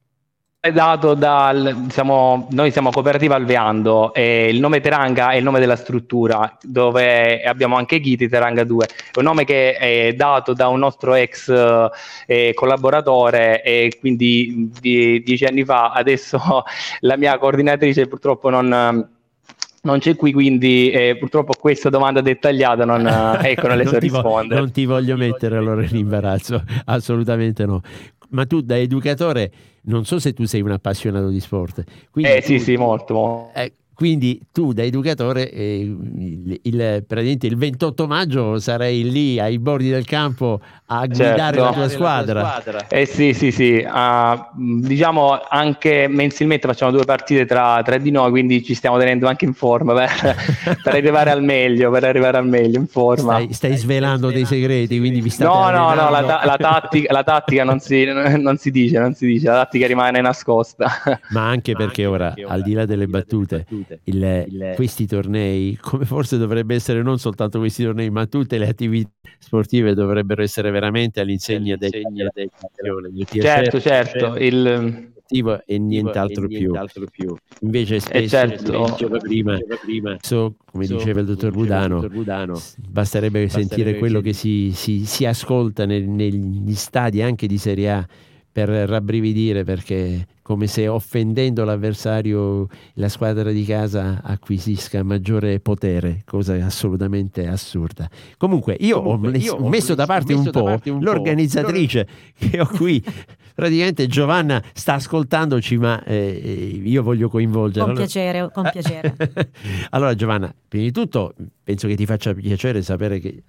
è 0.61 0.72
dato 0.72 1.14
dal 1.14 1.72
diciamo, 1.85 2.48
noi 2.50 2.72
siamo 2.72 2.90
cooperativa 2.90 3.37
Alveando 3.37 4.12
e 4.12 4.48
il 4.48 4.59
nome 4.59 4.81
Teranga 4.81 5.31
è 5.31 5.37
il 5.37 5.44
nome 5.44 5.61
della 5.61 5.76
struttura 5.76 6.59
dove 6.61 7.42
abbiamo 7.42 7.76
anche 7.76 8.00
Ghiti 8.00 8.28
Teranga 8.28 8.64
2 8.64 8.87
è 8.87 9.18
un 9.18 9.24
nome 9.24 9.44
che 9.44 9.76
è 9.76 10.12
dato 10.14 10.54
da 10.54 10.66
un 10.66 10.81
nostro 10.81 11.14
ex 11.14 11.48
eh, 12.26 12.52
collaboratore 12.54 13.62
e 13.62 13.96
quindi 14.00 14.68
di, 14.81 15.22
dieci 15.22 15.44
anni 15.44 15.64
fa 15.64 15.92
adesso 15.92 16.40
la 17.00 17.16
mia 17.16 17.38
coordinatrice 17.38 18.09
purtroppo 18.09 18.50
non 18.50 19.16
non 19.90 19.98
c'è 20.01 20.16
qui, 20.16 20.33
quindi 20.33 20.90
eh, 20.90 21.16
purtroppo 21.18 21.55
questa 21.59 21.88
domanda 21.88 22.20
dettagliata 22.20 22.85
non, 22.85 23.07
ecco, 23.42 23.68
non 23.68 23.77
le 23.77 23.85
non 23.85 23.92
so 23.94 23.98
rispondere. 23.98 24.55
Vo- 24.55 24.61
non 24.61 24.70
ti 24.70 24.85
voglio 24.85 25.16
non 25.16 25.27
mettere 25.27 25.57
voglio 25.57 25.70
allora 25.70 25.87
in 25.87 25.96
imbarazzo, 25.96 26.62
assolutamente 26.85 27.64
no. 27.64 27.81
Ma 28.31 28.44
tu 28.44 28.61
da 28.61 28.77
educatore 28.77 29.51
non 29.83 30.05
so 30.05 30.18
se 30.18 30.33
tu 30.35 30.44
sei 30.44 30.61
un 30.61 30.72
appassionato 30.72 31.29
di 31.29 31.40
sport. 31.40 31.83
Quindi 32.11 32.31
eh 32.31 32.40
tu, 32.40 32.46
sì, 32.46 32.59
sì, 32.59 32.77
molto. 32.77 33.14
molto. 33.14 33.59
Eh, 33.59 33.72
quindi 33.99 34.41
tu 34.53 34.73
da 34.73 34.85
educatore 34.85 35.51
eh, 35.51 35.81
il, 35.81 36.61
il, 36.63 37.05
il, 37.41 37.57
28 37.57 38.07
maggio 38.07 38.61
sarai 38.61 39.11
lì 39.11 39.41
ai 39.41 39.59
bordi 39.59 39.91
del 39.91 40.05
campo 40.05 40.61
a 40.87 41.05
guidare 41.05 41.57
certo. 41.57 41.63
la 41.65 41.73
tua 41.73 41.89
squadra. 41.89 42.41
La 42.41 42.61
tua 42.63 42.79
squadra. 42.79 42.87
Eh 42.97 43.07
sì, 43.07 43.35
sì, 43.35 43.51
sì. 43.51 43.85
Uh, 43.85 44.39
diciamo 44.55 45.41
anche 45.49 46.07
mensilmente 46.09 46.69
facciamo 46.69 46.93
due 46.93 47.05
partite 47.05 47.45
tra, 47.45 47.83
tra, 47.85 47.99
di 47.99 48.13
noi, 48.13 48.31
quindi 48.31 48.63
ci 48.63 48.75
stiamo 48.75 48.99
tenendo 48.99 49.27
anche 49.27 49.47
in 49.47 49.53
forma 49.53 49.93
per, 49.95 50.37
per 50.81 50.95
arrivare 50.95 51.33
al 51.33 51.43
meglio, 51.43 51.91
per 51.91 52.05
arrivare 52.05 52.37
al 52.37 52.47
meglio 52.47 52.79
in 52.79 52.87
forma. 52.87 53.33
Stai, 53.33 53.53
stai 53.53 53.77
svelando 53.77 54.31
dei 54.31 54.45
segreti, 54.45 54.97
quindi 55.01 55.21
vi 55.21 55.31
state 55.31 55.51
No, 55.51 55.71
no, 55.71 55.93
no, 55.95 56.09
la, 56.09 56.23
ta- 56.23 56.43
la, 56.45 56.57
tattica, 56.57 57.13
la 57.13 57.25
tattica 57.25 57.65
non, 57.65 57.81
si, 57.81 58.05
non, 58.07 58.57
si, 58.59 58.71
dice, 58.71 59.01
non 59.01 59.15
si 59.15 59.27
dice, 59.27 59.49
la 59.49 59.55
tattica 59.55 59.89
rimane 59.89 60.21
nascosta. 60.21 60.89
Ma 61.31 61.49
anche 61.49 61.73
perché, 61.73 62.07
Ma 62.07 62.07
anche 62.07 62.07
ora, 62.07 62.25
perché 62.27 62.45
ora, 62.45 62.55
al 62.55 62.63
di 62.63 62.73
là 62.75 62.87
delle 62.87 63.09
battute, 63.09 63.57
battute 63.69 63.88
il, 64.05 64.46
il, 64.48 64.72
questi 64.74 65.07
tornei, 65.07 65.77
come 65.81 66.05
forse 66.05 66.38
dovrebbe 66.38 66.74
essere 66.74 67.03
non 67.03 67.18
soltanto 67.18 67.59
questi 67.59 67.85
tornei, 67.85 68.11
ma 68.11 68.27
tutte 68.27 68.59
le 68.59 68.68
attività 68.68 69.11
sportive 69.38 69.94
dovrebbero 69.94 70.42
essere 70.42 70.70
veramente 70.70 71.20
all'insegna 71.20 71.77
del, 71.77 71.90
certo, 73.40 73.81
certo, 73.81 74.37
il 74.37 75.16
e 75.31 75.79
nient'altro, 75.79 76.44
e 76.44 76.48
nient'altro 76.48 77.05
più. 77.07 77.27
più. 77.27 77.37
Invece 77.61 77.96
eh, 77.96 78.01
spesso, 78.01 78.29
certo. 78.29 78.85
diceva 78.87 79.18
prima, 79.18 79.59
prima 79.83 80.16
so, 80.20 80.55
come 80.70 80.87
so, 80.87 80.96
diceva 80.96 81.20
il 81.20 81.27
dottor 81.27 81.53
Budano, 81.53 82.01
Budano 82.09 82.55
basterebbe, 82.55 82.90
basterebbe 82.90 83.48
sentire 83.48 83.98
quello 83.98 84.20
che 84.20 84.33
si, 84.33 84.72
si, 84.72 85.05
si 85.05 85.27
ascolta 85.27 85.85
nel, 85.85 86.09
negli 86.09 86.74
stadi 86.74 87.20
anche 87.20 87.46
di 87.46 87.59
Serie 87.59 87.90
A 87.90 88.07
per 88.51 88.68
rabbrividire 88.68 89.64
perché 89.64 90.27
come 90.49 90.67
se 90.67 90.89
offendendo 90.89 91.63
l'avversario 91.63 92.69
la 92.95 93.11
squadra 93.11 93.51
di 93.51 93.67
casa 93.67 94.23
acquisisca 94.25 95.03
maggiore 95.03 95.61
potere, 95.61 96.23
cosa 96.25 96.55
assolutamente 96.65 97.47
assurda. 97.47 98.09
Comunque 98.39 98.75
io, 98.81 99.03
Comunque, 99.03 99.29
ho, 99.29 99.31
messo, 99.33 99.45
io 99.45 99.63
ho, 99.63 99.69
messo, 99.69 99.95
da 99.95 100.07
parte 100.07 100.35
messo 100.35 100.47
un, 100.47 100.51
po' 100.51 100.63
parte 100.63 100.89
un 100.89 101.03
l'organizzatrice 101.03 102.07
po'. 102.07 102.49
che 102.49 102.61
ho 102.61 102.67
qui. 102.67 103.05
Praticamente 103.55 104.07
Giovanna 104.07 104.65
sta 104.73 104.95
ascoltandoci, 104.95 105.77
ma 105.77 106.03
eh, 106.05 106.81
io 106.83 107.03
voglio 107.03 107.29
coinvolgerla. 107.29 107.85
Con 107.85 107.95
piacere, 107.97 108.51
con 108.51 108.71
piacere. 108.73 109.17
allora 109.91 110.15
Giovanna, 110.15 110.51
prima 110.67 110.85
di 110.85 110.93
tutto 110.93 111.35
penso 111.63 111.87
che 111.89 111.95
ti 111.95 112.07
faccia 112.07 112.33
piacere 112.33 112.81
sapere 112.81 113.19
che 113.19 113.43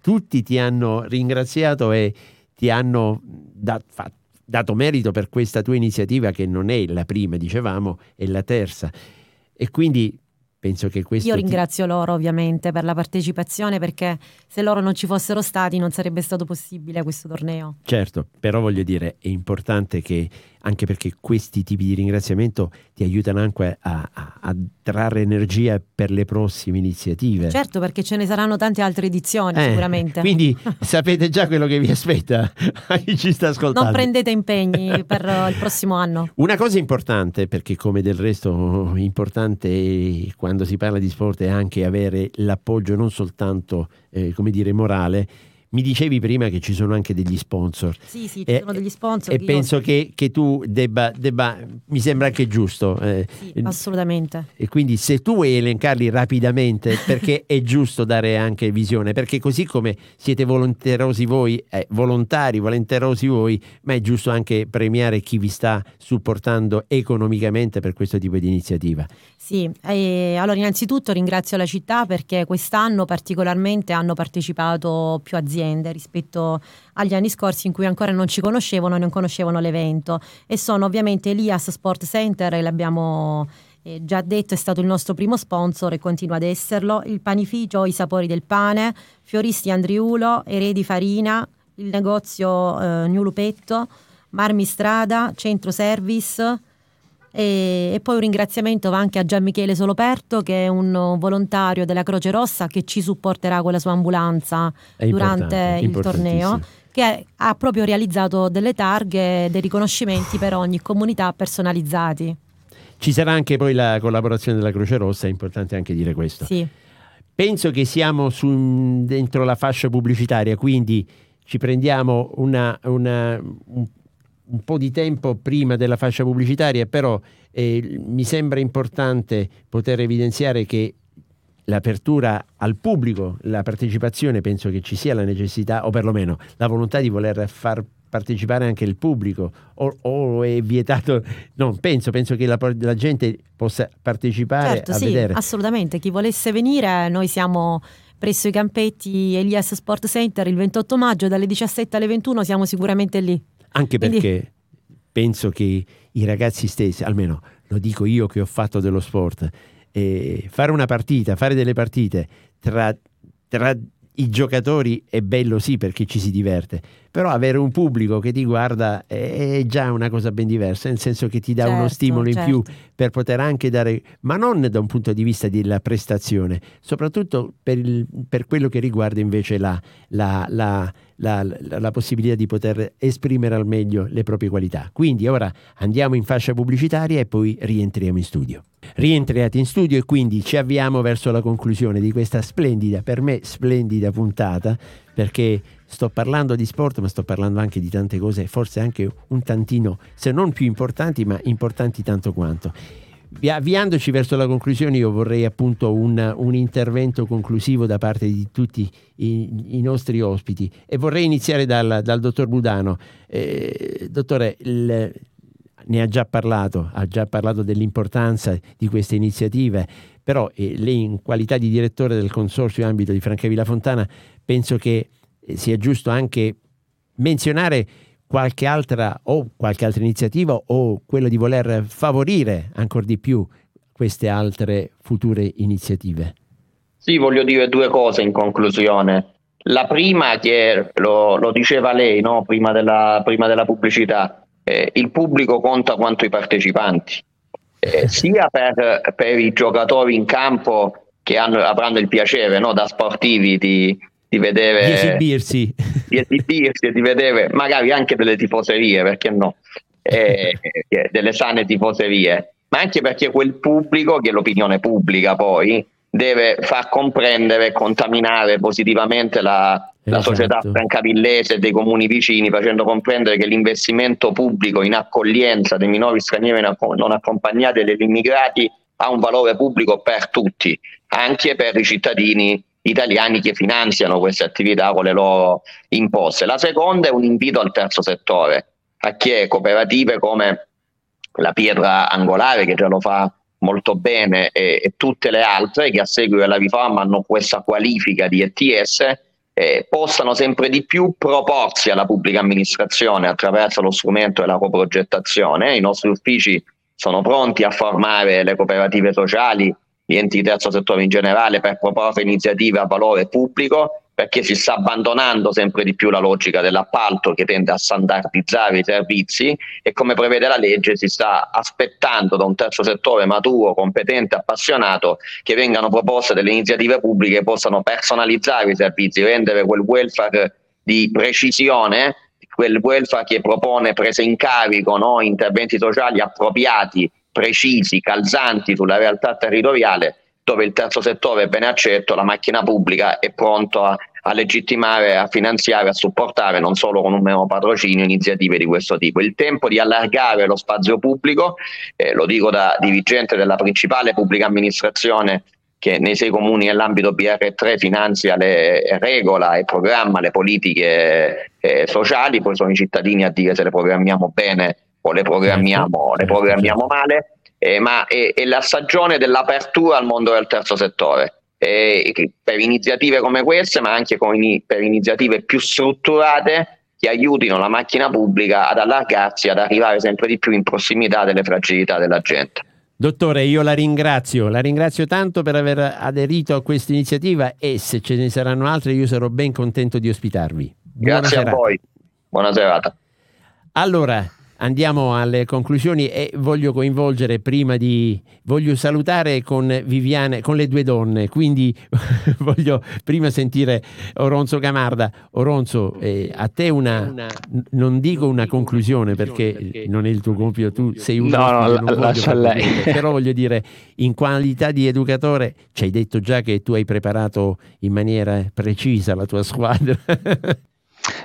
tutti 0.00 0.44
ti 0.44 0.56
hanno 0.56 1.02
ringraziato 1.02 1.90
e 1.90 2.14
ti 2.54 2.70
hanno 2.70 3.20
dat, 3.24 3.82
fatto 3.88 4.22
dato 4.44 4.74
merito 4.74 5.10
per 5.10 5.28
questa 5.28 5.62
tua 5.62 5.76
iniziativa 5.76 6.30
che 6.30 6.46
non 6.46 6.68
è 6.68 6.86
la 6.86 7.04
prima, 7.04 7.36
dicevamo, 7.36 7.98
è 8.14 8.26
la 8.26 8.42
terza. 8.42 8.90
E 9.52 9.70
quindi 9.70 10.18
penso 10.58 10.88
che 10.88 11.02
questo... 11.02 11.28
Io 11.28 11.34
ringrazio 11.34 11.84
ti... 11.84 11.90
loro 11.90 12.14
ovviamente 12.14 12.72
per 12.72 12.84
la 12.84 12.94
partecipazione 12.94 13.78
perché 13.78 14.18
se 14.46 14.62
loro 14.62 14.80
non 14.80 14.94
ci 14.94 15.06
fossero 15.06 15.42
stati 15.42 15.76
non 15.78 15.90
sarebbe 15.90 16.22
stato 16.22 16.44
possibile 16.44 17.02
questo 17.02 17.28
torneo. 17.28 17.76
Certo, 17.82 18.26
però 18.40 18.60
voglio 18.60 18.82
dire, 18.82 19.16
è 19.18 19.28
importante 19.28 20.00
che 20.00 20.28
anche 20.64 20.86
perché 20.86 21.12
questi 21.20 21.62
tipi 21.62 21.84
di 21.84 21.94
ringraziamento 21.94 22.70
ti 22.94 23.04
aiutano 23.04 23.40
anche 23.40 23.78
a, 23.80 24.08
a, 24.12 24.38
a, 24.40 24.56
trarre 24.82 25.20
energia 25.20 25.80
per 25.94 26.10
le 26.10 26.24
prossime 26.24 26.78
iniziative. 26.78 27.50
Certo, 27.50 27.80
perché 27.80 28.02
ce 28.02 28.16
ne 28.16 28.26
saranno 28.26 28.56
tante 28.56 28.82
altre 28.82 29.06
edizioni 29.06 29.58
eh, 29.58 29.68
sicuramente. 29.68 30.20
Quindi 30.20 30.56
sapete 30.80 31.28
già 31.28 31.46
quello 31.46 31.66
che 31.66 31.78
vi 31.78 31.90
aspetta 31.90 32.50
a 32.88 32.96
chi 32.98 33.16
ci 33.16 33.32
sta 33.32 33.48
ascoltando. 33.48 33.82
Non 33.82 33.92
prendete 33.92 34.30
impegni 34.30 35.04
per 35.04 35.22
il 35.50 35.56
prossimo 35.58 35.94
anno. 35.94 36.30
Una 36.36 36.56
cosa 36.56 36.78
importante, 36.78 37.46
perché 37.46 37.76
come 37.76 38.02
del 38.02 38.14
resto 38.14 38.92
importante 38.96 40.32
quando 40.36 40.64
si 40.64 40.76
parla 40.76 40.98
di 40.98 41.08
sport 41.08 41.42
è 41.42 41.48
anche 41.48 41.84
avere 41.84 42.30
l'appoggio 42.36 42.96
non 42.96 43.10
soltanto, 43.10 43.88
eh, 44.10 44.32
come 44.32 44.50
dire, 44.50 44.72
morale, 44.72 45.28
mi 45.74 45.82
dicevi 45.82 46.20
prima 46.20 46.48
che 46.48 46.60
ci 46.60 46.72
sono 46.72 46.94
anche 46.94 47.14
degli 47.14 47.36
sponsor. 47.36 47.96
Sì, 48.06 48.28
sì, 48.28 48.44
ci 48.44 48.52
eh, 48.52 48.60
sono 48.60 48.72
degli 48.72 48.88
sponsor. 48.88 49.34
E 49.34 49.38
penso 49.38 49.80
che, 49.80 50.12
che, 50.14 50.30
tu 50.30 50.62
debba, 50.66 51.12
debba, 51.14 51.58
mi 51.86 51.98
sembra 51.98 52.28
anche 52.28 52.46
giusto. 52.46 52.96
Eh, 53.00 53.26
sì, 53.38 53.52
assolutamente. 53.64 54.46
E 54.56 54.68
quindi 54.68 54.96
se 54.96 55.18
tu 55.18 55.34
vuoi 55.34 55.56
elencarli 55.56 56.10
rapidamente, 56.10 56.96
perché 57.04 57.42
è 57.46 57.60
giusto 57.62 58.04
dare 58.04 58.36
anche 58.36 58.70
visione, 58.70 59.12
perché 59.12 59.40
così 59.40 59.64
come 59.64 59.96
siete 60.16 60.44
volonterosi 60.44 61.26
voi, 61.26 61.62
eh, 61.68 61.86
volontari, 61.90 62.60
volenterosi 62.60 63.26
voi, 63.26 63.60
ma 63.82 63.94
è 63.94 64.00
giusto 64.00 64.30
anche 64.30 64.68
premiare 64.70 65.20
chi 65.20 65.38
vi 65.38 65.48
sta 65.48 65.82
supportando 65.98 66.84
economicamente 66.86 67.80
per 67.80 67.94
questo 67.94 68.18
tipo 68.18 68.38
di 68.38 68.46
iniziativa. 68.46 69.04
Sì, 69.36 69.68
eh, 69.82 70.36
allora 70.36 70.56
innanzitutto 70.56 71.12
ringrazio 71.12 71.56
la 71.56 71.66
città 71.66 72.06
perché 72.06 72.44
quest'anno 72.46 73.04
particolarmente 73.04 73.92
hanno 73.92 74.14
partecipato 74.14 75.20
più 75.22 75.36
aziende 75.36 75.62
rispetto 75.92 76.60
agli 76.94 77.14
anni 77.14 77.28
scorsi 77.28 77.66
in 77.66 77.72
cui 77.72 77.86
ancora 77.86 78.12
non 78.12 78.26
ci 78.26 78.40
conoscevano 78.40 78.96
e 78.96 78.98
non 78.98 79.10
conoscevano 79.10 79.60
l'evento. 79.60 80.20
E 80.46 80.58
sono 80.58 80.84
ovviamente 80.84 81.30
Elias 81.30 81.70
Sport 81.70 82.04
Center, 82.04 82.62
l'abbiamo 82.62 83.46
eh, 83.82 84.00
già 84.02 84.22
detto 84.22 84.54
è 84.54 84.56
stato 84.56 84.80
il 84.80 84.86
nostro 84.86 85.14
primo 85.14 85.36
sponsor 85.36 85.92
e 85.92 85.98
continua 85.98 86.36
ad 86.36 86.42
esserlo, 86.42 87.02
il 87.04 87.20
panificio 87.20 87.84
I 87.84 87.92
Sapori 87.92 88.26
del 88.26 88.42
Pane, 88.42 88.94
Fioristi 89.22 89.70
Andriulo, 89.70 90.42
Eredi 90.46 90.82
Farina, 90.82 91.46
il 91.76 91.86
negozio 91.86 92.80
eh, 92.80 93.08
New 93.08 93.22
Lupetto, 93.22 93.86
Marmi 94.30 94.64
Strada, 94.64 95.32
Centro 95.36 95.70
Service, 95.70 96.58
e, 97.36 97.90
e, 97.94 98.00
poi 98.00 98.14
un 98.14 98.20
ringraziamento 98.20 98.90
va 98.90 98.98
anche 98.98 99.18
a 99.18 99.24
Gian 99.24 99.42
Michele 99.42 99.74
Soloperto 99.74 100.40
che 100.42 100.66
è 100.66 100.68
un 100.68 101.16
volontario 101.18 101.84
della 101.84 102.04
Croce 102.04 102.30
Rossa 102.30 102.68
che 102.68 102.84
ci 102.84 103.02
supporterà 103.02 103.60
con 103.60 103.72
la 103.72 103.80
sua 103.80 103.90
ambulanza 103.90 104.72
è 104.96 105.08
durante 105.08 105.80
il 105.82 105.90
torneo 105.98 106.60
che 106.92 107.26
ha 107.34 107.54
proprio 107.56 107.84
realizzato 107.84 108.48
delle 108.48 108.72
targhe, 108.72 109.48
dei 109.50 109.60
riconoscimenti 109.60 110.38
per 110.38 110.54
ogni 110.54 110.80
comunità 110.80 111.32
personalizzati. 111.32 112.36
Ci 112.98 113.12
sarà 113.12 113.32
anche 113.32 113.56
poi 113.56 113.74
la 113.74 113.98
collaborazione 114.00 114.58
della 114.58 114.70
Croce 114.70 114.96
Rossa, 114.96 115.26
è 115.26 115.30
importante 115.30 115.74
anche 115.74 115.92
dire 115.92 116.14
questo. 116.14 116.44
Sì. 116.44 116.64
Penso 117.34 117.72
che 117.72 117.84
siamo 117.84 118.30
su, 118.30 119.04
dentro 119.04 119.42
la 119.42 119.56
fascia 119.56 119.90
pubblicitaria, 119.90 120.54
quindi 120.54 121.04
ci 121.44 121.58
prendiamo 121.58 122.30
una, 122.36 122.78
una, 122.84 123.40
un 123.42 123.86
un 124.46 124.60
po' 124.62 124.78
di 124.78 124.90
tempo 124.90 125.34
prima 125.36 125.76
della 125.76 125.96
fascia 125.96 126.22
pubblicitaria, 126.22 126.86
però 126.86 127.20
eh, 127.50 127.98
mi 128.04 128.24
sembra 128.24 128.60
importante 128.60 129.48
poter 129.68 130.00
evidenziare 130.00 130.66
che 130.66 130.94
l'apertura 131.64 132.44
al 132.56 132.76
pubblico, 132.76 133.38
la 133.42 133.62
partecipazione, 133.62 134.40
penso 134.40 134.70
che 134.70 134.80
ci 134.80 134.96
sia 134.96 135.14
la 135.14 135.24
necessità, 135.24 135.86
o 135.86 135.90
perlomeno 135.90 136.36
la 136.56 136.66
volontà 136.66 137.00
di 137.00 137.08
voler 137.08 137.48
far 137.48 137.82
partecipare 138.14 138.64
anche 138.64 138.84
il 138.84 138.94
pubblico 138.94 139.50
o, 139.74 139.96
o 140.02 140.42
è 140.44 140.60
vietato? 140.60 141.20
Non 141.54 141.78
penso, 141.78 142.10
penso 142.10 142.36
che 142.36 142.46
la, 142.46 142.56
la 142.80 142.94
gente 142.94 143.36
possa 143.56 143.88
partecipare 144.00 144.76
certo, 144.76 144.90
a 144.92 144.94
sì, 144.94 145.06
vedere. 145.06 145.32
Assolutamente, 145.32 145.98
chi 145.98 146.10
volesse 146.10 146.52
venire, 146.52 147.08
noi 147.08 147.26
siamo 147.26 147.80
presso 148.16 148.46
i 148.46 148.52
campetti 148.52 149.34
Elias 149.34 149.74
Sport 149.74 150.06
Center 150.06 150.46
il 150.46 150.54
28 150.54 150.96
maggio 150.96 151.28
dalle 151.28 151.46
17 151.46 151.96
alle 151.96 152.06
21 152.06 152.44
siamo 152.44 152.64
sicuramente 152.64 153.20
lì. 153.20 153.42
Anche 153.76 153.98
perché 153.98 154.18
Quindi... 154.20 154.52
penso 155.10 155.50
che 155.50 155.84
i 156.12 156.24
ragazzi 156.24 156.66
stessi, 156.66 157.02
almeno 157.02 157.40
lo 157.68 157.78
dico 157.78 158.04
io 158.04 158.26
che 158.26 158.40
ho 158.40 158.46
fatto 158.46 158.80
dello 158.80 159.00
sport, 159.00 159.48
eh, 159.90 160.46
fare 160.48 160.70
una 160.70 160.86
partita, 160.86 161.36
fare 161.36 161.54
delle 161.54 161.72
partite 161.72 162.28
tra, 162.60 162.96
tra 163.48 163.76
i 164.16 164.28
giocatori 164.28 165.02
è 165.08 165.20
bello 165.22 165.58
sì 165.58 165.76
perché 165.76 166.04
ci 166.04 166.20
si 166.20 166.30
diverte, 166.30 166.80
però 167.10 167.30
avere 167.30 167.58
un 167.58 167.70
pubblico 167.72 168.20
che 168.20 168.30
ti 168.30 168.44
guarda 168.44 169.06
è 169.06 169.62
già 169.66 169.90
una 169.90 170.08
cosa 170.08 170.30
ben 170.30 170.46
diversa, 170.46 170.88
nel 170.88 171.00
senso 171.00 171.26
che 171.26 171.40
ti 171.40 171.52
dà 171.52 171.64
certo, 171.64 171.78
uno 171.78 171.88
stimolo 171.88 172.28
in 172.28 172.34
certo. 172.34 172.48
più 172.48 172.74
per 172.94 173.10
poter 173.10 173.40
anche 173.40 173.70
dare, 173.70 174.00
ma 174.20 174.36
non 174.36 174.60
da 174.70 174.78
un 174.78 174.86
punto 174.86 175.12
di 175.12 175.24
vista 175.24 175.48
della 175.48 175.80
prestazione, 175.80 176.60
soprattutto 176.80 177.54
per, 177.60 177.78
il, 177.78 178.06
per 178.28 178.46
quello 178.46 178.68
che 178.68 178.78
riguarda 178.78 179.18
invece 179.18 179.58
la, 179.58 179.80
la, 180.08 180.46
la, 180.48 180.92
la, 181.16 181.90
possibilità 181.92 182.34
di 182.34 182.46
poter 182.46 182.94
esprimere 182.98 183.54
al 183.54 183.66
meglio 183.66 184.06
le 184.08 184.22
proprie 184.22 184.48
qualità. 184.48 184.90
Quindi 184.92 185.26
ora 185.26 185.52
andiamo 185.76 186.14
in 186.14 186.24
fascia 186.24 186.54
pubblicitaria 186.54 187.20
e 187.20 187.26
poi 187.26 187.56
rientriamo 187.60 188.18
in 188.18 188.24
studio. 188.24 188.62
Rientriati 188.96 189.58
in 189.58 189.66
studio 189.66 189.98
e 189.98 190.04
quindi 190.04 190.42
ci 190.42 190.56
avviamo 190.56 191.00
verso 191.00 191.30
la 191.30 191.40
conclusione 191.40 192.00
di 192.00 192.12
questa 192.12 192.42
splendida, 192.42 193.02
per 193.02 193.20
me 193.22 193.40
splendida 193.42 194.10
puntata, 194.10 194.76
perché 195.14 195.62
sto 195.86 196.10
parlando 196.10 196.54
di 196.54 196.66
sport 196.66 196.98
ma 196.98 197.08
sto 197.08 197.22
parlando 197.22 197.60
anche 197.60 197.80
di 197.80 197.88
tante 197.88 198.18
cose, 198.18 198.46
forse 198.46 198.80
anche 198.80 199.08
un 199.28 199.42
tantino, 199.42 199.98
se 200.14 200.32
non 200.32 200.52
più 200.52 200.66
importanti, 200.66 201.24
ma 201.24 201.38
importanti 201.44 202.02
tanto 202.02 202.32
quanto. 202.32 202.72
Avviandoci 203.42 204.10
verso 204.10 204.36
la 204.36 204.46
conclusione, 204.46 204.96
io 204.96 205.10
vorrei 205.10 205.44
appunto 205.44 205.92
un, 205.92 206.34
un 206.36 206.54
intervento 206.54 207.26
conclusivo 207.26 207.84
da 207.86 207.98
parte 207.98 208.26
di 208.26 208.48
tutti 208.50 208.90
i, 209.16 209.76
i 209.76 209.82
nostri 209.82 210.20
ospiti 210.20 210.70
e 210.86 210.96
vorrei 210.96 211.24
iniziare 211.24 211.66
dal, 211.66 212.00
dal 212.02 212.20
dottor 212.20 212.46
Budano. 212.46 212.96
Eh, 213.26 214.08
dottore, 214.10 214.56
il, 214.60 215.12
ne 215.86 216.00
ha 216.00 216.06
già 216.06 216.24
parlato, 216.24 216.90
ha 216.92 217.06
già 217.06 217.26
parlato 217.26 217.62
dell'importanza 217.62 218.56
di 218.76 218.88
queste 218.88 219.16
iniziative, 219.16 219.86
però 220.22 220.50
eh, 220.54 220.74
lei 220.76 221.02
in 221.02 221.20
qualità 221.22 221.58
di 221.58 221.68
direttore 221.68 222.14
del 222.14 222.30
consorzio 222.30 222.86
ambito 222.86 223.12
di 223.12 223.20
Francavilla 223.20 223.64
Fontana 223.64 224.08
penso 224.44 224.76
che 224.76 225.08
eh, 225.40 225.56
sia 225.56 225.76
giusto 225.76 226.10
anche 226.10 226.56
menzionare 227.16 227.86
qualche 228.34 228.66
altra 228.66 229.20
o 229.22 229.46
qualche 229.56 229.84
altra 229.84 230.02
iniziativa 230.02 230.60
o 230.66 231.02
quello 231.06 231.28
di 231.28 231.36
voler 231.36 231.84
favorire 231.86 232.70
ancora 232.74 233.04
di 233.04 233.16
più 233.16 233.46
queste 233.92 234.28
altre 234.28 234.90
future 235.02 235.48
iniziative. 235.58 236.34
Sì, 236.96 237.16
voglio 237.16 237.44
dire 237.44 237.68
due 237.68 237.86
cose 237.86 238.22
in 238.22 238.32
conclusione. 238.32 239.34
La 239.66 239.86
prima 239.86 240.40
che 240.40 240.90
lo, 240.94 241.36
lo 241.36 241.52
diceva 241.52 241.92
lei 241.92 242.20
no? 242.22 242.42
prima, 242.42 242.72
della, 242.72 243.22
prima 243.24 243.46
della 243.46 243.64
pubblicità, 243.64 244.44
eh, 244.64 244.90
il 244.94 245.12
pubblico 245.12 245.60
conta 245.60 245.94
quanto 245.94 246.24
i 246.24 246.28
partecipanti, 246.28 247.22
eh, 247.78 248.08
sia 248.08 248.48
per, 248.50 249.14
per, 249.14 249.38
i 249.38 249.52
giocatori 249.52 250.16
in 250.16 250.24
campo 250.24 251.04
che 251.22 251.38
hanno, 251.38 251.60
avranno 251.60 252.00
il 252.00 252.08
piacere 252.08 252.58
no, 252.58 252.72
da 252.72 252.88
sportivi 252.88 253.58
di, 253.58 253.96
di 254.34 254.38
vedere 254.38 254.86
di 254.86 254.92
esibirsi. 254.92 255.74
di 256.08 256.18
esibirsi 256.18 256.86
e 256.86 256.92
di 256.92 257.00
vedere 257.00 257.48
magari 257.52 257.92
anche 257.92 258.16
delle 258.16 258.36
tifoserie, 258.36 259.02
perché 259.02 259.30
no? 259.30 259.56
Eh, 260.02 260.58
delle 261.10 261.32
sane 261.32 261.64
tifoserie, 261.64 262.54
ma 262.68 262.80
anche 262.80 263.00
perché 263.00 263.30
quel 263.30 263.54
pubblico, 263.54 264.18
che 264.18 264.30
è 264.30 264.32
l'opinione 264.32 264.80
pubblica 264.80 265.34
poi, 265.36 265.84
deve 266.10 266.58
far 266.60 266.88
comprendere 266.88 267.68
e 267.68 267.72
contaminare 267.72 268.58
positivamente 268.58 269.40
la, 269.40 269.72
la 270.04 270.18
esatto. 270.18 270.34
società 270.34 270.60
francavillese 270.60 271.54
e 271.54 271.58
dei 271.58 271.72
comuni 271.72 272.06
vicini, 272.06 272.50
facendo 272.50 272.84
comprendere 272.84 273.36
che 273.36 273.46
l'investimento 273.46 274.32
pubblico 274.32 274.82
in 274.82 274.94
accoglienza 274.94 275.76
dei 275.76 275.88
minori 275.88 276.20
stranieri 276.20 276.60
non 276.60 277.12
accompagnati 277.12 277.80
e 277.80 277.84
degli 277.84 278.02
immigrati 278.02 278.70
ha 278.96 279.10
un 279.10 279.18
valore 279.18 279.56
pubblico 279.56 280.00
per 280.00 280.28
tutti, 280.28 280.78
anche 281.08 281.56
per 281.56 281.76
i 281.76 281.84
cittadini 281.84 282.62
italiani 282.86 283.40
che 283.40 283.54
finanziano 283.54 284.18
queste 284.18 284.44
attività 284.44 284.92
con 284.92 285.04
le 285.04 285.12
loro 285.12 285.62
imposte. 285.88 286.46
La 286.46 286.58
seconda 286.58 287.08
è 287.08 287.12
un 287.12 287.24
invito 287.24 287.60
al 287.60 287.72
terzo 287.72 288.02
settore, 288.02 288.66
a 288.98 289.16
che 289.16 289.46
cooperative 289.48 290.18
come 290.18 290.68
la 291.36 291.52
pietra 291.52 292.10
angolare, 292.10 292.64
che 292.64 292.74
già 292.74 292.86
lo 292.86 293.00
fa 293.00 293.32
molto 293.58 293.94
bene, 293.94 294.50
e, 294.50 294.80
e 294.82 294.94
tutte 294.96 295.30
le 295.30 295.42
altre 295.42 295.90
che 295.90 296.00
a 296.00 296.04
seguito 296.04 296.40
della 296.40 296.56
riforma 296.56 297.00
hanno 297.00 297.22
questa 297.22 297.60
qualifica 297.60 298.28
di 298.28 298.42
ETS, 298.42 299.18
eh, 299.54 299.86
possano 299.88 300.34
sempre 300.34 300.68
di 300.68 300.84
più 300.84 301.14
proporsi 301.16 301.90
alla 301.90 302.04
pubblica 302.04 302.40
amministrazione 302.40 303.28
attraverso 303.28 303.80
lo 303.80 303.90
strumento 303.90 304.42
della 304.42 304.58
coprogettazione. 304.58 305.76
I 305.76 305.80
nostri 305.80 306.10
uffici 306.10 306.62
sono 306.94 307.22
pronti 307.22 307.62
a 307.62 307.70
formare 307.70 308.42
le 308.42 308.56
cooperative 308.56 309.12
sociali, 309.12 309.74
gli 310.14 310.18
enti 310.18 310.36
di 310.38 310.48
terzo 310.48 310.70
settore 310.70 311.02
in 311.02 311.08
generale 311.08 311.60
per 311.60 311.78
proporre 311.78 312.22
iniziative 312.22 312.78
a 312.78 312.86
valore 312.86 313.26
pubblico 313.26 313.98
perché 314.14 314.44
si 314.44 314.54
sta 314.54 314.74
abbandonando 314.74 315.52
sempre 315.52 315.82
di 315.82 315.96
più 315.96 316.08
la 316.08 316.20
logica 316.20 316.60
dell'appalto 316.60 317.34
che 317.34 317.44
tende 317.44 317.72
a 317.72 317.78
standardizzare 317.78 318.78
i 318.78 318.84
servizi 318.84 319.58
e 319.82 319.92
come 319.92 320.14
prevede 320.14 320.46
la 320.46 320.56
legge 320.56 320.96
si 320.96 321.08
sta 321.08 321.50
aspettando 321.50 322.36
da 322.36 322.44
un 322.44 322.54
terzo 322.54 322.84
settore 322.84 323.26
maturo, 323.26 323.74
competente, 323.74 324.36
appassionato 324.36 325.18
che 325.42 325.56
vengano 325.56 325.88
proposte 325.88 326.32
delle 326.32 326.52
iniziative 326.52 327.00
pubbliche 327.00 327.38
che 327.38 327.42
possano 327.42 327.82
personalizzare 327.82 328.70
i 328.70 328.76
servizi, 328.76 329.24
rendere 329.24 329.64
quel 329.64 329.80
welfare 329.80 330.54
di 330.80 331.10
precisione, 331.12 332.14
quel 332.54 332.78
welfare 332.80 333.24
che 333.24 333.40
propone 333.40 333.94
prese 333.94 334.22
in 334.22 334.36
carico, 334.36 334.96
no? 334.96 335.20
interventi 335.22 335.76
sociali 335.76 336.20
appropriati, 336.20 337.10
precisi, 337.34 338.00
calzanti 338.00 338.76
sulla 338.76 338.96
realtà 338.96 339.36
territoriale 339.36 340.20
dove 340.44 340.66
il 340.66 340.74
terzo 340.74 341.00
settore 341.00 341.44
è 341.44 341.48
ben 341.48 341.62
accetto, 341.62 342.14
la 342.14 342.22
macchina 342.22 342.62
pubblica 342.62 343.18
è 343.18 343.32
pronto 343.32 343.82
a, 343.82 343.96
a, 344.22 344.32
legittimare, 344.34 345.16
a 345.16 345.26
finanziare, 345.26 345.88
a 345.88 345.94
supportare 345.94 346.60
non 346.60 346.74
solo 346.74 347.00
con 347.00 347.14
un 347.14 347.22
mero 347.22 347.46
patrocinio 347.46 348.04
iniziative 348.04 348.58
di 348.58 348.66
questo 348.66 348.98
tipo. 348.98 349.20
Il 349.20 349.34
tempo 349.34 349.68
di 349.68 349.78
allargare 349.78 350.46
lo 350.46 350.56
spazio 350.56 350.98
pubblico, 350.98 351.56
eh, 351.96 352.12
lo 352.12 352.26
dico 352.26 352.50
da 352.50 352.76
dirigente 352.78 353.36
della 353.36 353.56
principale 353.56 354.12
pubblica 354.12 354.44
amministrazione 354.44 355.44
che 355.78 355.98
nei 355.98 356.14
sei 356.14 356.30
comuni 356.30 356.66
nell'ambito 356.66 357.12
BR3 357.12 357.78
finanzia, 357.78 358.36
le, 358.36 358.98
regola 358.98 359.56
e 359.56 359.64
programma 359.64 360.20
le 360.20 360.30
politiche 360.30 361.50
eh, 361.58 361.86
sociali, 361.86 362.42
poi 362.42 362.54
sono 362.54 362.70
i 362.70 362.74
cittadini 362.74 363.24
a 363.24 363.30
dire 363.30 363.54
se 363.54 363.64
le 363.64 363.70
programmiamo 363.70 364.30
bene 364.32 364.76
o 365.06 365.12
le 365.12 365.22
programmiamo, 365.22 366.14
certo, 366.16 366.16
le 366.16 366.24
programmiamo 366.24 366.80
certo. 366.80 366.94
male 366.94 367.34
eh, 367.64 367.78
ma 367.80 368.06
è, 368.06 368.34
è, 368.34 368.44
la 368.44 368.60
stagione 368.60 369.16
dell'apertura 369.16 369.96
al 369.96 370.04
mondo 370.04 370.32
del 370.32 370.46
terzo 370.46 370.76
settore. 370.76 371.40
Eh, 371.56 372.32
per 372.42 372.58
iniziative 372.58 373.20
come 373.20 373.42
queste, 373.42 373.80
ma 373.80 373.94
anche 373.94 374.18
in, 374.20 374.60
per 374.66 374.82
iniziative 374.82 375.40
più 375.42 375.58
strutturate 375.58 376.80
che 376.98 377.08
aiutino 377.08 377.56
la 377.56 377.68
macchina 377.68 378.10
pubblica 378.10 378.68
ad 378.68 378.78
allargarsi, 378.78 379.48
ad 379.48 379.58
arrivare 379.58 379.98
sempre 379.98 380.26
di 380.26 380.38
più 380.38 380.52
in 380.52 380.62
prossimità 380.62 381.24
delle 381.24 381.42
fragilità 381.42 381.98
della 381.98 382.20
gente. 382.20 382.60
Dottore, 382.96 383.44
io 383.44 383.62
la 383.62 383.72
ringrazio, 383.72 384.48
la 384.48 384.60
ringrazio 384.60 385.06
tanto 385.06 385.42
per 385.42 385.56
aver 385.56 385.96
aderito 385.98 386.54
a 386.54 386.62
questa 386.62 386.92
iniziativa 386.92 387.54
e 387.58 387.78
se 387.78 388.00
ce 388.00 388.14
ne 388.14 388.28
saranno 388.28 388.66
altre 388.66 388.92
io 388.92 389.06
sarò 389.06 389.28
ben 389.28 389.52
contento 389.52 389.98
di 389.98 390.10
ospitarvi. 390.10 390.74
Buona 390.82 391.20
Grazie 391.20 391.38
serata. 391.38 391.50
a 391.50 391.54
voi, 391.54 391.80
buona 392.28 392.52
serata. 392.52 392.96
Allora, 393.72 394.24
andiamo 394.64 395.14
alle 395.14 395.44
conclusioni 395.44 396.08
e 396.08 396.32
voglio 396.36 396.72
coinvolgere 396.72 397.38
prima 397.38 397.76
di 397.76 398.20
voglio 398.44 398.74
salutare 398.74 399.42
con 399.42 399.82
Viviane 399.84 400.40
con 400.40 400.56
le 400.56 400.66
due 400.68 400.82
donne 400.82 401.28
quindi 401.28 401.74
voglio 402.40 402.82
prima 403.04 403.30
sentire 403.30 403.82
Oronzo 404.14 404.58
Camarda. 404.58 405.12
Oronzo 405.32 405.98
eh, 406.00 406.32
a 406.34 406.48
te 406.48 406.70
una, 406.70 407.12
non 407.70 408.00
dico 408.00 408.26
una 408.26 408.46
conclusione 408.46 409.14
perché 409.14 409.84
non 409.88 410.06
è 410.06 410.08
il 410.08 410.20
tuo 410.20 410.32
compito 410.32 410.72
tu 410.72 410.92
sei 410.96 411.18
un 411.18 411.28
no, 411.28 411.50
no 411.50 411.68
la, 411.68 411.94
lascia 411.94 412.34
lei. 412.34 412.64
però 412.84 413.10
voglio 413.10 413.32
dire 413.32 413.62
in 413.96 414.14
qualità 414.14 414.72
di 414.72 414.86
educatore 414.86 415.54
ci 415.72 415.84
hai 415.84 415.90
detto 415.90 416.20
già 416.20 416.40
che 416.40 416.62
tu 416.62 416.72
hai 416.72 416.84
preparato 416.84 417.58
in 417.80 417.92
maniera 417.92 418.44
precisa 418.52 419.14
la 419.14 419.26
tua 419.26 419.42
squadra 419.42 419.98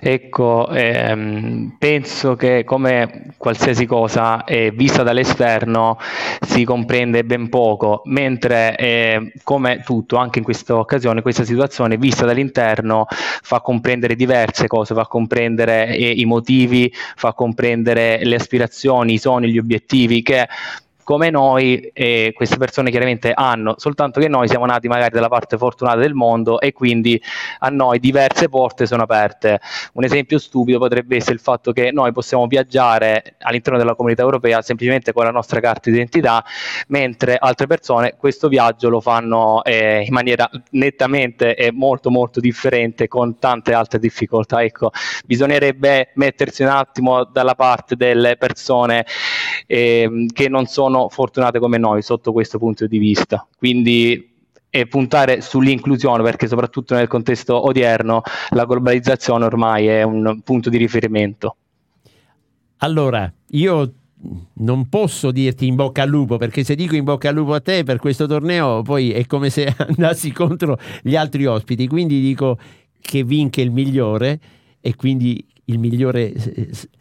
Ecco, 0.01 0.69
ehm, 0.69 1.75
penso 1.77 2.35
che 2.35 2.63
come 2.65 3.33
qualsiasi 3.37 3.85
cosa 3.85 4.43
eh, 4.43 4.71
vista 4.71 5.03
dall'esterno 5.03 5.97
si 6.41 6.65
comprende 6.65 7.23
ben 7.23 7.47
poco, 7.47 8.01
mentre 8.05 8.75
eh, 8.75 9.31
come 9.43 9.81
tutto, 9.85 10.17
anche 10.17 10.39
in 10.39 10.45
questa 10.45 10.75
occasione, 10.75 11.21
questa 11.21 11.45
situazione 11.45 11.97
vista 11.97 12.25
dall'interno 12.25 13.05
fa 13.09 13.61
comprendere 13.61 14.15
diverse 14.15 14.67
cose, 14.67 14.93
fa 14.93 15.07
comprendere 15.07 15.95
eh, 15.95 16.11
i 16.11 16.25
motivi, 16.25 16.91
fa 17.15 17.33
comprendere 17.33 18.23
le 18.23 18.35
aspirazioni, 18.35 19.13
i 19.13 19.17
sogni, 19.17 19.49
gli 19.49 19.57
obiettivi 19.57 20.21
che 20.21 20.47
come 21.09 21.31
noi 21.31 21.89
eh, 21.91 22.33
queste 22.35 22.57
persone 22.57 22.91
chiaramente 22.91 23.31
hanno, 23.33 23.73
soltanto 23.79 24.19
che 24.19 24.27
noi 24.27 24.47
siamo 24.47 24.67
nati 24.67 24.87
magari 24.87 25.09
dalla 25.09 25.27
parte 25.27 25.57
fortunata 25.57 25.97
del 25.97 26.13
mondo 26.13 26.59
e 26.59 26.71
quindi 26.71 27.19
a 27.61 27.69
noi 27.69 27.97
diverse 27.97 28.47
porte 28.47 28.85
sono 28.85 29.01
aperte. 29.01 29.59
Un 29.93 30.03
esempio 30.03 30.37
stupido 30.37 30.77
potrebbe 30.77 31.15
essere 31.15 31.33
il 31.33 31.39
fatto 31.39 31.71
che 31.71 31.91
noi 31.91 32.11
possiamo 32.11 32.45
viaggiare 32.45 33.37
all'interno 33.39 33.79
della 33.79 33.95
comunità 33.95 34.21
europea 34.21 34.61
semplicemente 34.61 35.11
con 35.11 35.23
la 35.23 35.31
nostra 35.31 35.59
carta 35.59 35.89
d'identità, 35.89 36.45
mentre 36.89 37.37
altre 37.39 37.65
persone 37.65 38.13
questo 38.15 38.47
viaggio 38.47 38.89
lo 38.89 39.01
fanno 39.01 39.63
eh, 39.63 40.03
in 40.05 40.13
maniera 40.13 40.47
nettamente 40.73 41.55
e 41.55 41.71
molto 41.71 42.11
molto 42.11 42.39
differente 42.39 43.07
con 43.07 43.39
tante 43.39 43.73
altre 43.73 43.97
difficoltà. 43.97 44.61
Ecco, 44.61 44.91
bisognerebbe 45.25 46.11
mettersi 46.13 46.61
un 46.61 46.69
attimo 46.69 47.23
dalla 47.23 47.55
parte 47.55 47.95
delle 47.95 48.37
persone 48.37 49.07
eh, 49.65 50.27
che 50.31 50.49
non 50.49 50.67
sono 50.67 50.97
sono 50.99 51.09
fortunate 51.09 51.59
come 51.59 51.77
noi 51.77 52.01
sotto 52.01 52.33
questo 52.33 52.57
punto 52.57 52.85
di 52.85 52.97
vista. 52.97 53.47
Quindi 53.57 54.27
e 54.71 54.85
puntare 54.85 55.41
sull'inclusione 55.41 56.21
perché 56.21 56.47
soprattutto 56.47 56.93
nel 56.93 57.07
contesto 57.07 57.65
odierno 57.65 58.21
la 58.49 58.65
globalizzazione 58.65 59.45
ormai 59.45 59.87
è 59.87 60.03
un 60.03 60.41
punto 60.43 60.69
di 60.69 60.77
riferimento. 60.77 61.55
Allora, 62.77 63.31
io 63.51 63.93
non 64.55 64.87
posso 64.89 65.31
dirti 65.31 65.65
in 65.65 65.75
bocca 65.75 66.03
al 66.03 66.09
lupo 66.09 66.37
perché 66.37 66.63
se 66.63 66.75
dico 66.75 66.95
in 66.95 67.03
bocca 67.03 67.29
al 67.29 67.35
lupo 67.35 67.53
a 67.53 67.61
te 67.61 67.83
per 67.83 67.97
questo 67.97 68.27
torneo 68.27 68.81
poi 68.83 69.11
è 69.11 69.25
come 69.25 69.49
se 69.49 69.73
andassi 69.75 70.31
contro 70.31 70.77
gli 71.01 71.15
altri 71.15 71.45
ospiti, 71.45 71.87
quindi 71.87 72.21
dico 72.21 72.59
che 73.01 73.23
vinca 73.23 73.61
il 73.61 73.71
migliore 73.71 74.39
e 74.81 74.95
quindi 74.95 75.43
il 75.65 75.79
migliore 75.79 76.31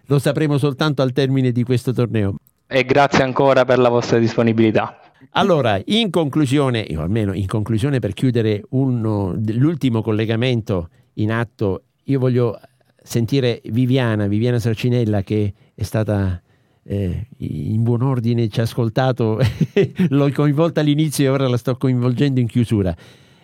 lo 0.06 0.18
sapremo 0.18 0.56
soltanto 0.56 1.02
al 1.02 1.12
termine 1.12 1.52
di 1.52 1.64
questo 1.64 1.92
torneo 1.92 2.36
e 2.68 2.84
grazie 2.84 3.24
ancora 3.24 3.64
per 3.64 3.78
la 3.78 3.88
vostra 3.88 4.18
disponibilità. 4.18 5.00
Allora, 5.32 5.80
in 5.86 6.10
conclusione, 6.10 6.86
o 6.94 7.00
almeno 7.00 7.32
in 7.32 7.46
conclusione 7.46 7.98
per 7.98 8.12
chiudere 8.12 8.62
uno, 8.70 9.34
l'ultimo 9.36 10.02
collegamento 10.02 10.90
in 11.14 11.32
atto, 11.32 11.84
io 12.04 12.18
voglio 12.18 12.60
sentire 13.02 13.60
Viviana, 13.64 14.26
Viviana 14.26 14.58
Sarcinella 14.58 15.22
che 15.22 15.52
è 15.74 15.82
stata 15.82 16.40
eh, 16.82 17.26
in 17.38 17.82
buon 17.82 18.02
ordine, 18.02 18.48
ci 18.48 18.60
ha 18.60 18.64
ascoltato, 18.64 19.38
l'ho 20.08 20.30
coinvolta 20.32 20.80
all'inizio 20.80 21.24
e 21.24 21.28
ora 21.28 21.48
la 21.48 21.56
sto 21.56 21.76
coinvolgendo 21.76 22.38
in 22.38 22.46
chiusura. 22.46 22.94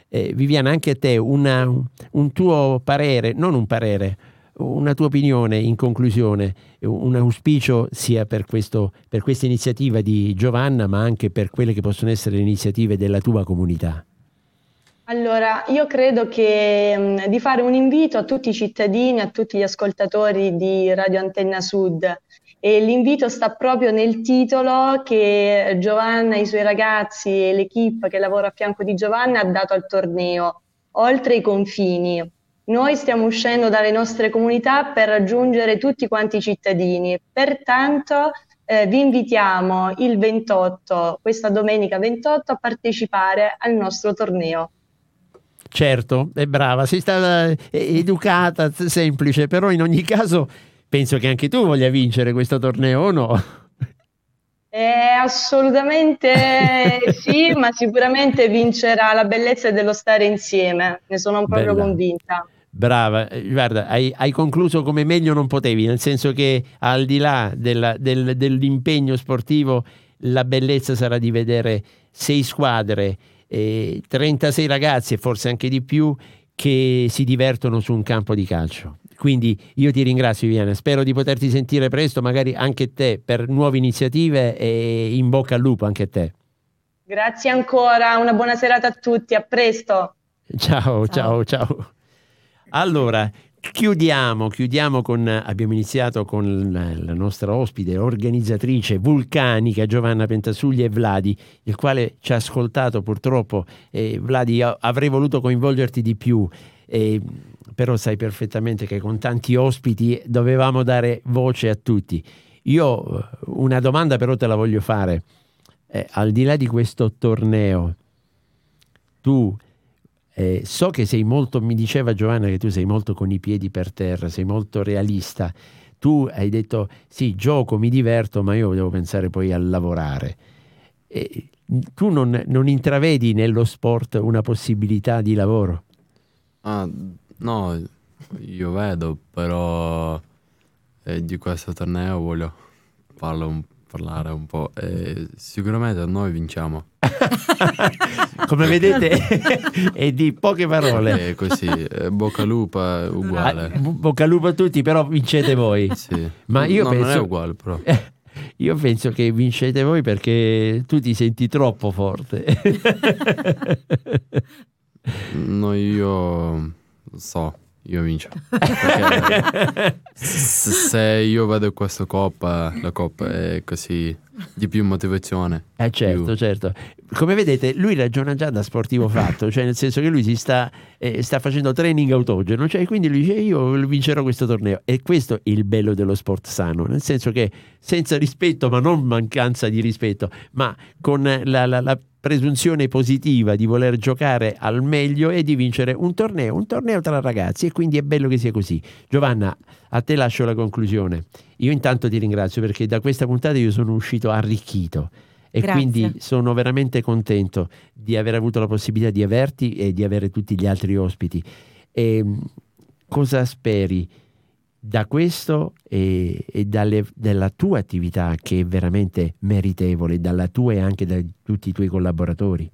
Eh, 0.08 0.32
Viviana, 0.34 0.70
anche 0.70 0.90
a 0.90 0.96
te 0.96 1.16
una, 1.16 1.66
un 1.66 2.32
tuo 2.32 2.80
parere, 2.84 3.32
non 3.34 3.54
un 3.54 3.66
parere, 3.66 4.16
una 4.58 4.94
tua 4.94 5.06
opinione 5.06 5.58
in 5.58 5.76
conclusione, 5.76 6.54
un 6.80 7.14
auspicio 7.16 7.88
sia 7.90 8.24
per, 8.26 8.44
questo, 8.44 8.92
per 9.08 9.22
questa 9.22 9.46
iniziativa 9.46 10.00
di 10.00 10.34
Giovanna, 10.34 10.86
ma 10.86 11.00
anche 11.00 11.30
per 11.30 11.50
quelle 11.50 11.72
che 11.72 11.80
possono 11.80 12.10
essere 12.10 12.36
le 12.36 12.42
iniziative 12.42 12.96
della 12.96 13.20
tua 13.20 13.44
comunità. 13.44 14.04
Allora, 15.06 15.64
io 15.68 15.86
credo 15.86 16.28
che 16.28 17.26
di 17.28 17.40
fare 17.40 17.60
un 17.60 17.74
invito 17.74 18.16
a 18.16 18.24
tutti 18.24 18.48
i 18.48 18.54
cittadini, 18.54 19.20
a 19.20 19.28
tutti 19.28 19.58
gli 19.58 19.62
ascoltatori 19.62 20.56
di 20.56 20.92
Radio 20.94 21.20
Antenna 21.20 21.60
Sud. 21.60 22.22
E 22.58 22.80
l'invito 22.80 23.28
sta 23.28 23.50
proprio 23.50 23.90
nel 23.90 24.22
titolo 24.22 25.02
che 25.04 25.76
Giovanna, 25.78 26.36
i 26.36 26.46
suoi 26.46 26.62
ragazzi 26.62 27.28
e 27.28 27.52
l'equipe 27.52 28.08
che 28.08 28.18
lavora 28.18 28.46
a 28.46 28.52
fianco 28.54 28.82
di 28.82 28.94
Giovanna 28.94 29.40
ha 29.40 29.44
dato 29.44 29.74
al 29.74 29.86
torneo, 29.86 30.62
Oltre 30.96 31.34
i 31.34 31.40
confini. 31.40 32.22
Noi 32.66 32.96
stiamo 32.96 33.27
uscendo 33.27 33.68
dalle 33.68 33.90
nostre 33.90 34.31
comunità 34.31 34.85
per 34.87 35.09
raggiungere 35.09 35.77
tutti 35.77 36.09
quanti 36.09 36.38
i 36.38 36.40
cittadini, 36.40 37.20
pertanto 37.31 38.31
eh, 38.64 38.87
vi 38.87 39.00
invitiamo 39.00 39.92
il 39.98 40.16
28, 40.16 41.18
questa 41.20 41.50
domenica 41.50 41.98
28, 41.98 42.53
a 42.53 42.57
partecipare 42.57 43.55
al 43.59 43.74
nostro 43.74 44.14
torneo. 44.14 44.70
Certo, 45.68 46.31
è 46.33 46.46
brava, 46.46 46.87
sei 46.87 47.00
stata 47.00 47.48
eh, 47.48 47.59
educata, 47.70 48.70
semplice, 48.70 49.46
però 49.46 49.70
in 49.70 49.83
ogni 49.83 50.03
caso 50.03 50.48
penso 50.88 51.18
che 51.18 51.29
anche 51.29 51.48
tu 51.48 51.66
voglia 51.66 51.90
vincere 51.90 52.33
questo 52.33 52.59
torneo 52.59 53.00
o 53.03 53.11
no? 53.11 53.42
Eh, 54.70 55.11
assolutamente 55.20 56.33
sì, 57.20 57.53
ma 57.55 57.70
sicuramente 57.72 58.48
vincerà 58.48 59.12
la 59.12 59.24
bellezza 59.24 59.70
dello 59.70 59.92
stare 59.92 60.24
insieme, 60.24 61.03
ne 61.07 61.18
sono 61.18 61.44
proprio 61.44 61.74
Bella. 61.74 61.85
convinta. 61.85 62.48
Brava, 62.76 63.28
eh, 63.28 63.48
guarda, 63.48 63.87
hai, 63.87 64.12
hai, 64.16 64.32
concluso 64.32 64.82
come 64.82 65.04
meglio 65.04 65.32
non 65.32 65.46
potevi, 65.46 65.87
nel 65.87 66.00
senso 66.00 66.32
che 66.32 66.64
al 66.80 67.04
di 67.04 67.18
là 67.18 67.52
della, 67.54 67.94
del, 67.96 68.37
dell'impegno 68.37 69.14
sportivo, 69.14 69.84
la 70.26 70.44
bellezza 70.44 70.96
sarà 70.96 71.18
di 71.18 71.30
vedere 71.30 71.84
sei 72.10 72.42
squadre, 72.42 73.16
eh, 73.46 74.02
36 74.08 74.66
ragazzi 74.66 75.14
e 75.14 75.18
forse 75.18 75.48
anche 75.48 75.68
di 75.68 75.82
più 75.82 76.16
che 76.52 77.06
si 77.08 77.22
divertono 77.22 77.78
su 77.78 77.92
un 77.92 78.02
campo 78.02 78.34
di 78.34 78.44
calcio. 78.44 78.98
Quindi 79.16 79.56
io 79.74 79.92
ti 79.92 80.02
ringrazio 80.02 80.48
Viviana, 80.48 80.74
spero 80.74 81.04
di 81.04 81.12
poterti 81.12 81.50
sentire 81.50 81.88
presto, 81.88 82.22
magari 82.22 82.56
anche 82.56 82.92
te, 82.92 83.22
per 83.24 83.48
nuove 83.48 83.78
iniziative 83.78 84.58
e 84.58 85.14
in 85.14 85.28
bocca 85.28 85.54
al 85.54 85.60
lupo 85.60 85.87
anche 85.87 86.02
a 86.02 86.08
te. 86.08 86.32
Grazie 87.04 87.50
ancora, 87.50 88.16
una 88.16 88.32
buona 88.32 88.56
serata 88.56 88.88
a 88.88 88.92
tutti, 88.92 89.37
a 89.37 89.42
presto. 89.42 90.16
Ciao, 90.56 91.06
ciao, 91.06 91.44
ciao. 91.44 91.44
ciao. 91.44 91.92
Allora, 92.76 93.30
chiudiamo, 93.60 94.48
chiudiamo 94.48 95.00
con, 95.00 95.28
abbiamo 95.28 95.74
iniziato 95.74 96.24
con 96.24 96.72
la, 96.72 97.14
nostra 97.14 97.54
ospite, 97.54 97.96
organizzatrice 97.96 98.98
vulcanica 98.98 99.87
Giovanna 99.87 100.26
Pentasugli 100.26 100.82
e 100.82 100.88
Vladi, 100.88 101.38
il 101.62 101.76
quale 101.76 102.16
ci 102.18 102.32
ha 102.32 102.37
ascoltato 102.37 103.00
purtroppo. 103.00 103.64
Eh, 103.92 104.18
Vladi, 104.20 104.60
avrei 104.60 105.08
voluto 105.08 105.40
coinvolgerti 105.40 106.02
di 106.02 106.16
più. 106.16 106.48
Eh, 106.87 107.20
però 107.76 107.96
sai 107.96 108.16
perfettamente 108.16 108.87
che 108.87 108.98
con 108.98 109.18
tanti 109.18 109.54
ospiti 109.54 110.20
dovevamo 110.26 110.82
dare 110.82 111.20
voce 111.26 111.68
a 111.68 111.76
tutti. 111.76 112.22
Io 112.62 113.28
una 113.46 113.78
domanda 113.78 114.16
però 114.16 114.34
te 114.34 114.48
la 114.48 114.56
voglio 114.56 114.80
fare. 114.80 115.22
Eh, 115.87 116.08
al 116.10 116.32
di 116.32 116.42
là 116.42 116.56
di 116.56 116.66
questo 116.66 117.12
torneo, 117.12 117.94
tu 119.20 119.56
eh, 120.35 120.62
so 120.64 120.90
che 120.90 121.07
sei 121.07 121.23
molto, 121.23 121.61
mi 121.61 121.75
diceva 121.75 122.12
Giovanna 122.12 122.49
che 122.49 122.59
tu 122.59 122.68
sei 122.68 122.85
molto 122.85 123.14
con 123.14 123.31
i 123.31 123.38
piedi 123.38 123.70
per 123.70 123.92
terra, 123.92 124.29
sei 124.29 124.44
molto 124.44 124.83
realista. 124.83 125.53
Tu 125.99 126.29
hai 126.31 126.51
detto 126.51 126.88
sì, 127.09 127.35
gioco, 127.35 127.79
mi 127.79 127.88
diverto, 127.88 128.42
ma 128.42 128.55
io 128.55 128.75
devo 128.75 128.90
pensare 128.90 129.31
poi 129.31 129.53
a 129.53 129.59
lavorare. 129.59 130.37
E 131.07 131.49
tu 131.94 132.09
non, 132.11 132.42
non 132.47 132.68
intravedi 132.68 133.33
nello 133.33 133.64
sport 133.64 134.18
una 134.20 134.42
possibilità 134.42 135.23
di 135.23 135.35
lavoro? 135.35 135.85
Ah, 136.62 136.88
no, 137.38 137.83
io 138.40 138.73
vedo, 138.73 139.16
però 139.31 140.20
eh, 141.05 141.25
di 141.25 141.37
questo 141.38 141.73
torneo 141.73 142.18
voglio 142.18 142.53
farlo 143.14 143.49
un 143.49 143.62
parlare 143.94 144.30
un 144.30 144.46
po'. 144.46 144.72
Eh, 144.74 145.28
sicuramente 145.37 146.04
noi 146.07 146.33
vinciamo. 146.33 146.87
Come 148.48 148.66
vedete 148.66 149.11
è 149.94 150.11
di 150.11 150.33
poche 150.33 150.66
parole. 150.66 151.28
È 151.28 151.35
così, 151.37 151.66
eh, 151.66 152.11
bocca 152.11 152.42
lupa 152.42 153.09
uguale. 153.09 153.72
Ah, 153.72 153.78
bocca 153.78 154.26
lupa 154.26 154.48
a 154.48 154.52
tutti, 154.52 154.83
però 154.83 155.07
vincete 155.07 155.54
voi. 155.54 155.90
Sì. 155.94 156.28
Ma 156.46 156.66
io 156.66 156.83
no, 156.83 156.90
penso... 156.90 157.04
non 157.04 157.14
è 157.14 157.18
uguale 157.20 157.54
però. 157.54 157.80
Io 158.57 158.74
penso 158.74 159.11
che 159.11 159.30
vincete 159.30 159.85
voi 159.85 160.02
perché 160.02 160.83
tu 160.88 160.98
ti 160.98 161.14
senti 161.14 161.46
troppo 161.46 161.92
forte. 161.92 162.44
no, 165.35 165.72
io 165.72 166.72
so 167.14 167.54
io 167.87 168.03
vincio. 168.03 168.29
se 170.14 171.01
io 171.01 171.47
vedo 171.47 171.73
questa 171.73 172.07
coppa, 172.07 172.73
la 172.81 172.92
coppa 172.92 173.27
è 173.29 173.62
così 173.64 174.16
di 174.55 174.68
più 174.68 174.85
motivazione. 174.85 175.64
Eh 175.77 175.90
certo, 175.90 176.25
più. 176.25 176.37
certo. 176.37 176.73
Come 177.12 177.35
vedete, 177.35 177.75
lui 177.75 177.94
ragiona 177.94 178.35
già 178.35 178.51
da 178.51 178.62
sportivo 178.62 179.09
fatto, 179.11 179.51
cioè 179.51 179.64
nel 179.64 179.77
senso 179.77 180.01
che 180.01 180.09
lui 180.09 180.23
si 180.23 180.35
sta, 180.37 180.70
eh, 180.99 181.23
sta 181.23 181.38
facendo 181.38 181.73
training 181.73 182.11
autogeno, 182.11 182.66
cioè 182.68 182.87
quindi 182.87 183.09
lui 183.09 183.20
dice 183.20 183.35
io 183.35 183.73
vincerò 183.87 184.23
questo 184.23 184.47
torneo. 184.47 184.81
E 184.85 185.03
questo 185.03 185.35
è 185.35 185.40
il 185.44 185.64
bello 185.64 185.94
dello 185.94 186.14
sport 186.14 186.47
sano, 186.47 186.85
nel 186.87 187.03
senso 187.03 187.31
che 187.33 187.51
senza 187.79 188.16
rispetto, 188.16 188.68
ma 188.70 188.80
non 188.80 189.03
mancanza 189.03 189.68
di 189.68 189.80
rispetto, 189.80 190.30
ma 190.53 190.74
con 191.01 191.22
la, 191.45 191.66
la, 191.66 191.80
la 191.80 191.99
presunzione 192.25 192.89
positiva 192.89 193.55
di 193.55 193.66
voler 193.66 193.99
giocare 193.99 194.57
al 194.59 194.83
meglio 194.83 195.29
e 195.29 195.43
di 195.43 195.55
vincere 195.57 195.93
un 195.93 196.14
torneo, 196.14 196.55
un 196.55 196.64
torneo 196.64 197.03
tra 197.03 197.20
ragazzi 197.20 197.66
e 197.66 197.70
quindi 197.70 197.99
è 197.99 198.01
bello 198.01 198.29
che 198.29 198.39
sia 198.39 198.51
così. 198.51 198.81
Giovanna, 199.11 199.55
a 199.91 200.01
te 200.01 200.16
lascio 200.16 200.47
la 200.47 200.55
conclusione. 200.55 201.25
Io 201.57 201.70
intanto 201.70 202.09
ti 202.09 202.16
ringrazio 202.16 202.62
perché 202.62 202.87
da 202.87 203.01
questa 203.01 203.27
puntata 203.27 203.59
io 203.59 203.70
sono 203.70 203.93
uscito 203.93 204.31
arricchito 204.31 205.11
e 205.51 205.61
Grazie. 205.61 205.75
quindi 205.75 206.18
sono 206.18 206.55
veramente 206.55 207.03
contento 207.03 207.68
di 207.93 208.16
aver 208.16 208.37
avuto 208.37 208.59
la 208.59 208.68
possibilità 208.68 209.11
di 209.11 209.22
averti 209.22 209.75
e 209.75 209.93
di 209.93 210.03
avere 210.03 210.31
tutti 210.31 210.59
gli 210.59 210.66
altri 210.66 210.97
ospiti. 210.97 211.43
E, 211.93 212.25
mh, 212.25 212.41
cosa 213.07 213.45
speri 213.45 214.09
da 214.87 215.07
questo 215.07 215.72
e, 215.89 216.45
e 216.47 216.66
dalle- 216.66 217.07
dalla 217.14 217.49
tua 217.49 217.78
attività 217.78 218.35
che 218.41 218.61
è 218.61 218.64
veramente 218.66 219.37
meritevole, 219.41 220.20
dalla 220.20 220.47
tua 220.49 220.74
e 220.74 220.80
anche 220.80 221.07
da 221.07 221.18
tutti 221.43 221.70
i 221.70 221.72
tuoi 221.72 221.87
collaboratori? 221.87 222.70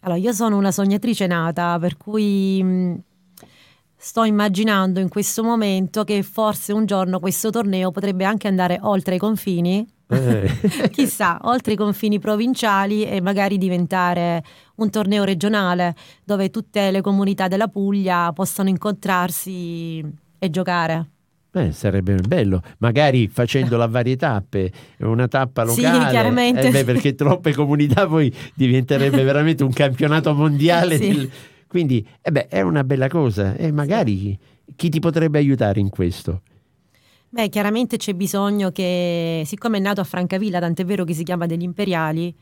Allora, 0.00 0.18
io 0.18 0.32
sono 0.32 0.56
una 0.56 0.72
sognatrice 0.72 1.28
nata, 1.28 1.78
per 1.78 1.96
cui 1.96 2.60
mh, 2.60 3.02
sto 3.96 4.24
immaginando 4.24 4.98
in 4.98 5.08
questo 5.08 5.44
momento 5.44 6.02
che 6.02 6.24
forse 6.24 6.72
un 6.72 6.86
giorno 6.86 7.20
questo 7.20 7.50
torneo 7.50 7.92
potrebbe 7.92 8.24
anche 8.24 8.48
andare 8.48 8.80
oltre 8.82 9.14
i 9.14 9.18
confini, 9.18 9.86
Eh. 10.08 10.50
chissà, 10.90 11.38
oltre 11.42 11.74
i 11.74 11.76
confini 11.76 12.18
provinciali 12.18 13.04
e 13.06 13.20
magari 13.20 13.58
diventare 13.58 14.42
un 14.76 14.90
torneo 14.90 15.22
regionale 15.22 15.94
dove 16.24 16.50
tutte 16.50 16.90
le 16.90 17.00
comunità 17.00 17.46
della 17.46 17.68
Puglia 17.68 18.32
possano 18.32 18.68
incontrarsi 18.68 20.04
e 20.36 20.50
giocare. 20.50 21.10
Beh, 21.54 21.70
sarebbe 21.70 22.16
bello, 22.16 22.60
magari 22.78 23.28
facendola 23.28 23.84
a 23.84 23.86
varie 23.86 24.16
tappe, 24.16 24.72
una 24.98 25.28
tappa 25.28 25.64
Sì, 25.64 25.82
locale, 25.82 26.10
chiaramente. 26.10 26.66
eh 26.66 26.70
beh, 26.70 26.82
perché 26.84 27.14
troppe 27.14 27.54
comunità 27.54 28.08
poi 28.08 28.34
diventerebbe 28.56 29.22
veramente 29.22 29.62
un 29.62 29.72
campionato 29.72 30.34
mondiale. 30.34 30.96
Sì. 30.96 31.06
del- 31.14 31.30
Quindi 31.68 32.04
eh 32.22 32.32
beh, 32.32 32.48
è 32.48 32.60
una 32.60 32.82
bella 32.82 33.06
cosa 33.06 33.54
e 33.54 33.70
magari 33.70 34.36
chi 34.74 34.88
ti 34.88 34.98
potrebbe 34.98 35.38
aiutare 35.38 35.78
in 35.78 35.90
questo? 35.90 36.42
Beh, 37.28 37.48
chiaramente 37.48 37.98
c'è 37.98 38.14
bisogno 38.14 38.70
che, 38.72 39.42
siccome 39.44 39.78
è 39.78 39.80
nato 39.80 40.00
a 40.00 40.04
Francavilla, 40.04 40.58
tant'è 40.58 40.84
vero 40.84 41.04
che 41.04 41.14
si 41.14 41.22
chiama 41.22 41.46
degli 41.46 41.62
imperiali, 41.62 42.34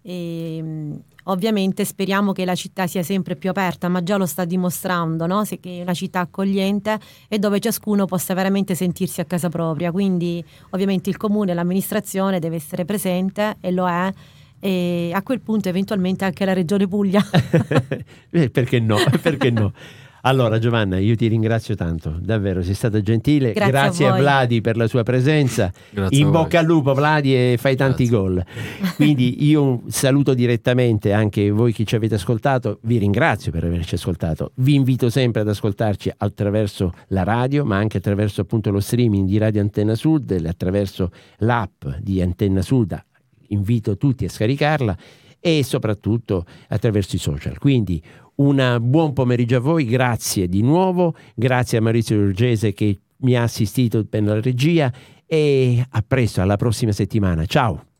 ehm, 0.00 0.98
ovviamente 1.28 1.84
speriamo 1.84 2.32
che 2.32 2.44
la 2.44 2.54
città 2.54 2.86
sia 2.86 3.02
sempre 3.02 3.36
più 3.36 3.50
aperta, 3.50 3.88
ma 3.88 4.02
già 4.02 4.16
lo 4.16 4.26
sta 4.26 4.44
dimostrando, 4.44 5.26
no? 5.26 5.44
Se- 5.44 5.60
che 5.60 5.78
è 5.78 5.82
una 5.82 5.94
città 5.94 6.20
accogliente 6.20 6.98
e 7.28 7.38
dove 7.38 7.60
ciascuno 7.60 8.06
possa 8.06 8.34
veramente 8.34 8.74
sentirsi 8.74 9.20
a 9.20 9.24
casa 9.24 9.48
propria. 9.48 9.90
Quindi 9.90 10.44
ovviamente 10.70 11.10
il 11.10 11.16
comune, 11.16 11.54
l'amministrazione 11.54 12.38
deve 12.38 12.56
essere 12.56 12.84
presente 12.84 13.56
e 13.60 13.70
lo 13.70 13.88
è. 13.88 14.12
E 14.58 15.10
a 15.12 15.22
quel 15.22 15.40
punto 15.40 15.68
eventualmente 15.68 16.24
anche 16.24 16.44
la 16.44 16.52
regione 16.52 16.88
Puglia. 16.88 17.24
Eh, 18.30 18.50
perché 18.50 18.80
no? 18.80 18.96
Perché 19.22 19.50
no? 19.50 19.72
Allora 20.26 20.58
Giovanna, 20.58 20.98
io 20.98 21.14
ti 21.14 21.28
ringrazio 21.28 21.76
tanto, 21.76 22.16
davvero, 22.20 22.60
sei 22.60 22.74
stata 22.74 23.00
gentile, 23.00 23.52
Grazie 23.52 24.06
a 24.06 24.08
a, 24.08 24.10
voi. 24.14 24.20
Vladi 24.22 24.60
per 24.60 24.76
la 24.76 24.88
sua 24.88 25.04
presenza, 25.04 25.70
Grazie 25.88 26.18
in 26.18 26.26
a 26.26 26.30
bocca 26.30 26.58
al 26.58 26.64
lupo 26.66 26.94
Vladi 26.94 27.32
e 27.32 27.54
fai 27.56 27.76
tanti 27.76 28.08
Grazie. 28.08 28.18
gol. 28.18 28.44
Quindi 28.96 29.46
io 29.46 29.82
saluto 29.86 30.34
direttamente 30.34 31.12
anche 31.12 31.48
voi 31.52 31.72
che 31.72 31.84
ci 31.84 31.94
avete 31.94 32.16
ascoltato, 32.16 32.80
vi 32.82 32.98
ringrazio 32.98 33.52
per 33.52 33.62
averci 33.62 33.94
ascoltato, 33.94 34.50
vi 34.56 34.74
invito 34.74 35.10
sempre 35.10 35.42
ad 35.42 35.48
ascoltarci 35.48 36.10
attraverso 36.16 36.92
la 37.10 37.22
radio, 37.22 37.64
ma 37.64 37.76
anche 37.76 37.98
attraverso 37.98 38.40
appunto 38.40 38.72
lo 38.72 38.80
streaming 38.80 39.28
di 39.28 39.38
Radio 39.38 39.60
Antenna 39.60 39.94
Sud, 39.94 40.32
e 40.32 40.48
attraverso 40.48 41.12
l'app 41.38 41.86
di 42.00 42.20
Antenna 42.20 42.62
Sud, 42.62 43.00
invito 43.50 43.96
tutti 43.96 44.24
a 44.24 44.28
scaricarla 44.28 44.96
e 45.38 45.62
soprattutto 45.62 46.44
attraverso 46.66 47.14
i 47.14 47.20
social. 47.20 47.58
Quindi 47.58 48.02
un 48.36 48.78
buon 48.80 49.12
pomeriggio 49.12 49.56
a 49.56 49.60
voi, 49.60 49.84
grazie 49.84 50.48
di 50.48 50.62
nuovo, 50.62 51.14
grazie 51.34 51.78
a 51.78 51.80
Maurizio 51.80 52.16
Giorgese 52.16 52.72
che 52.72 52.98
mi 53.18 53.36
ha 53.36 53.42
assistito 53.42 54.04
per 54.04 54.22
la 54.22 54.40
regia 54.40 54.92
e 55.26 55.84
a 55.88 56.04
presto, 56.06 56.40
alla 56.40 56.56
prossima 56.56 56.92
settimana. 56.92 57.46
Ciao! 57.46 57.95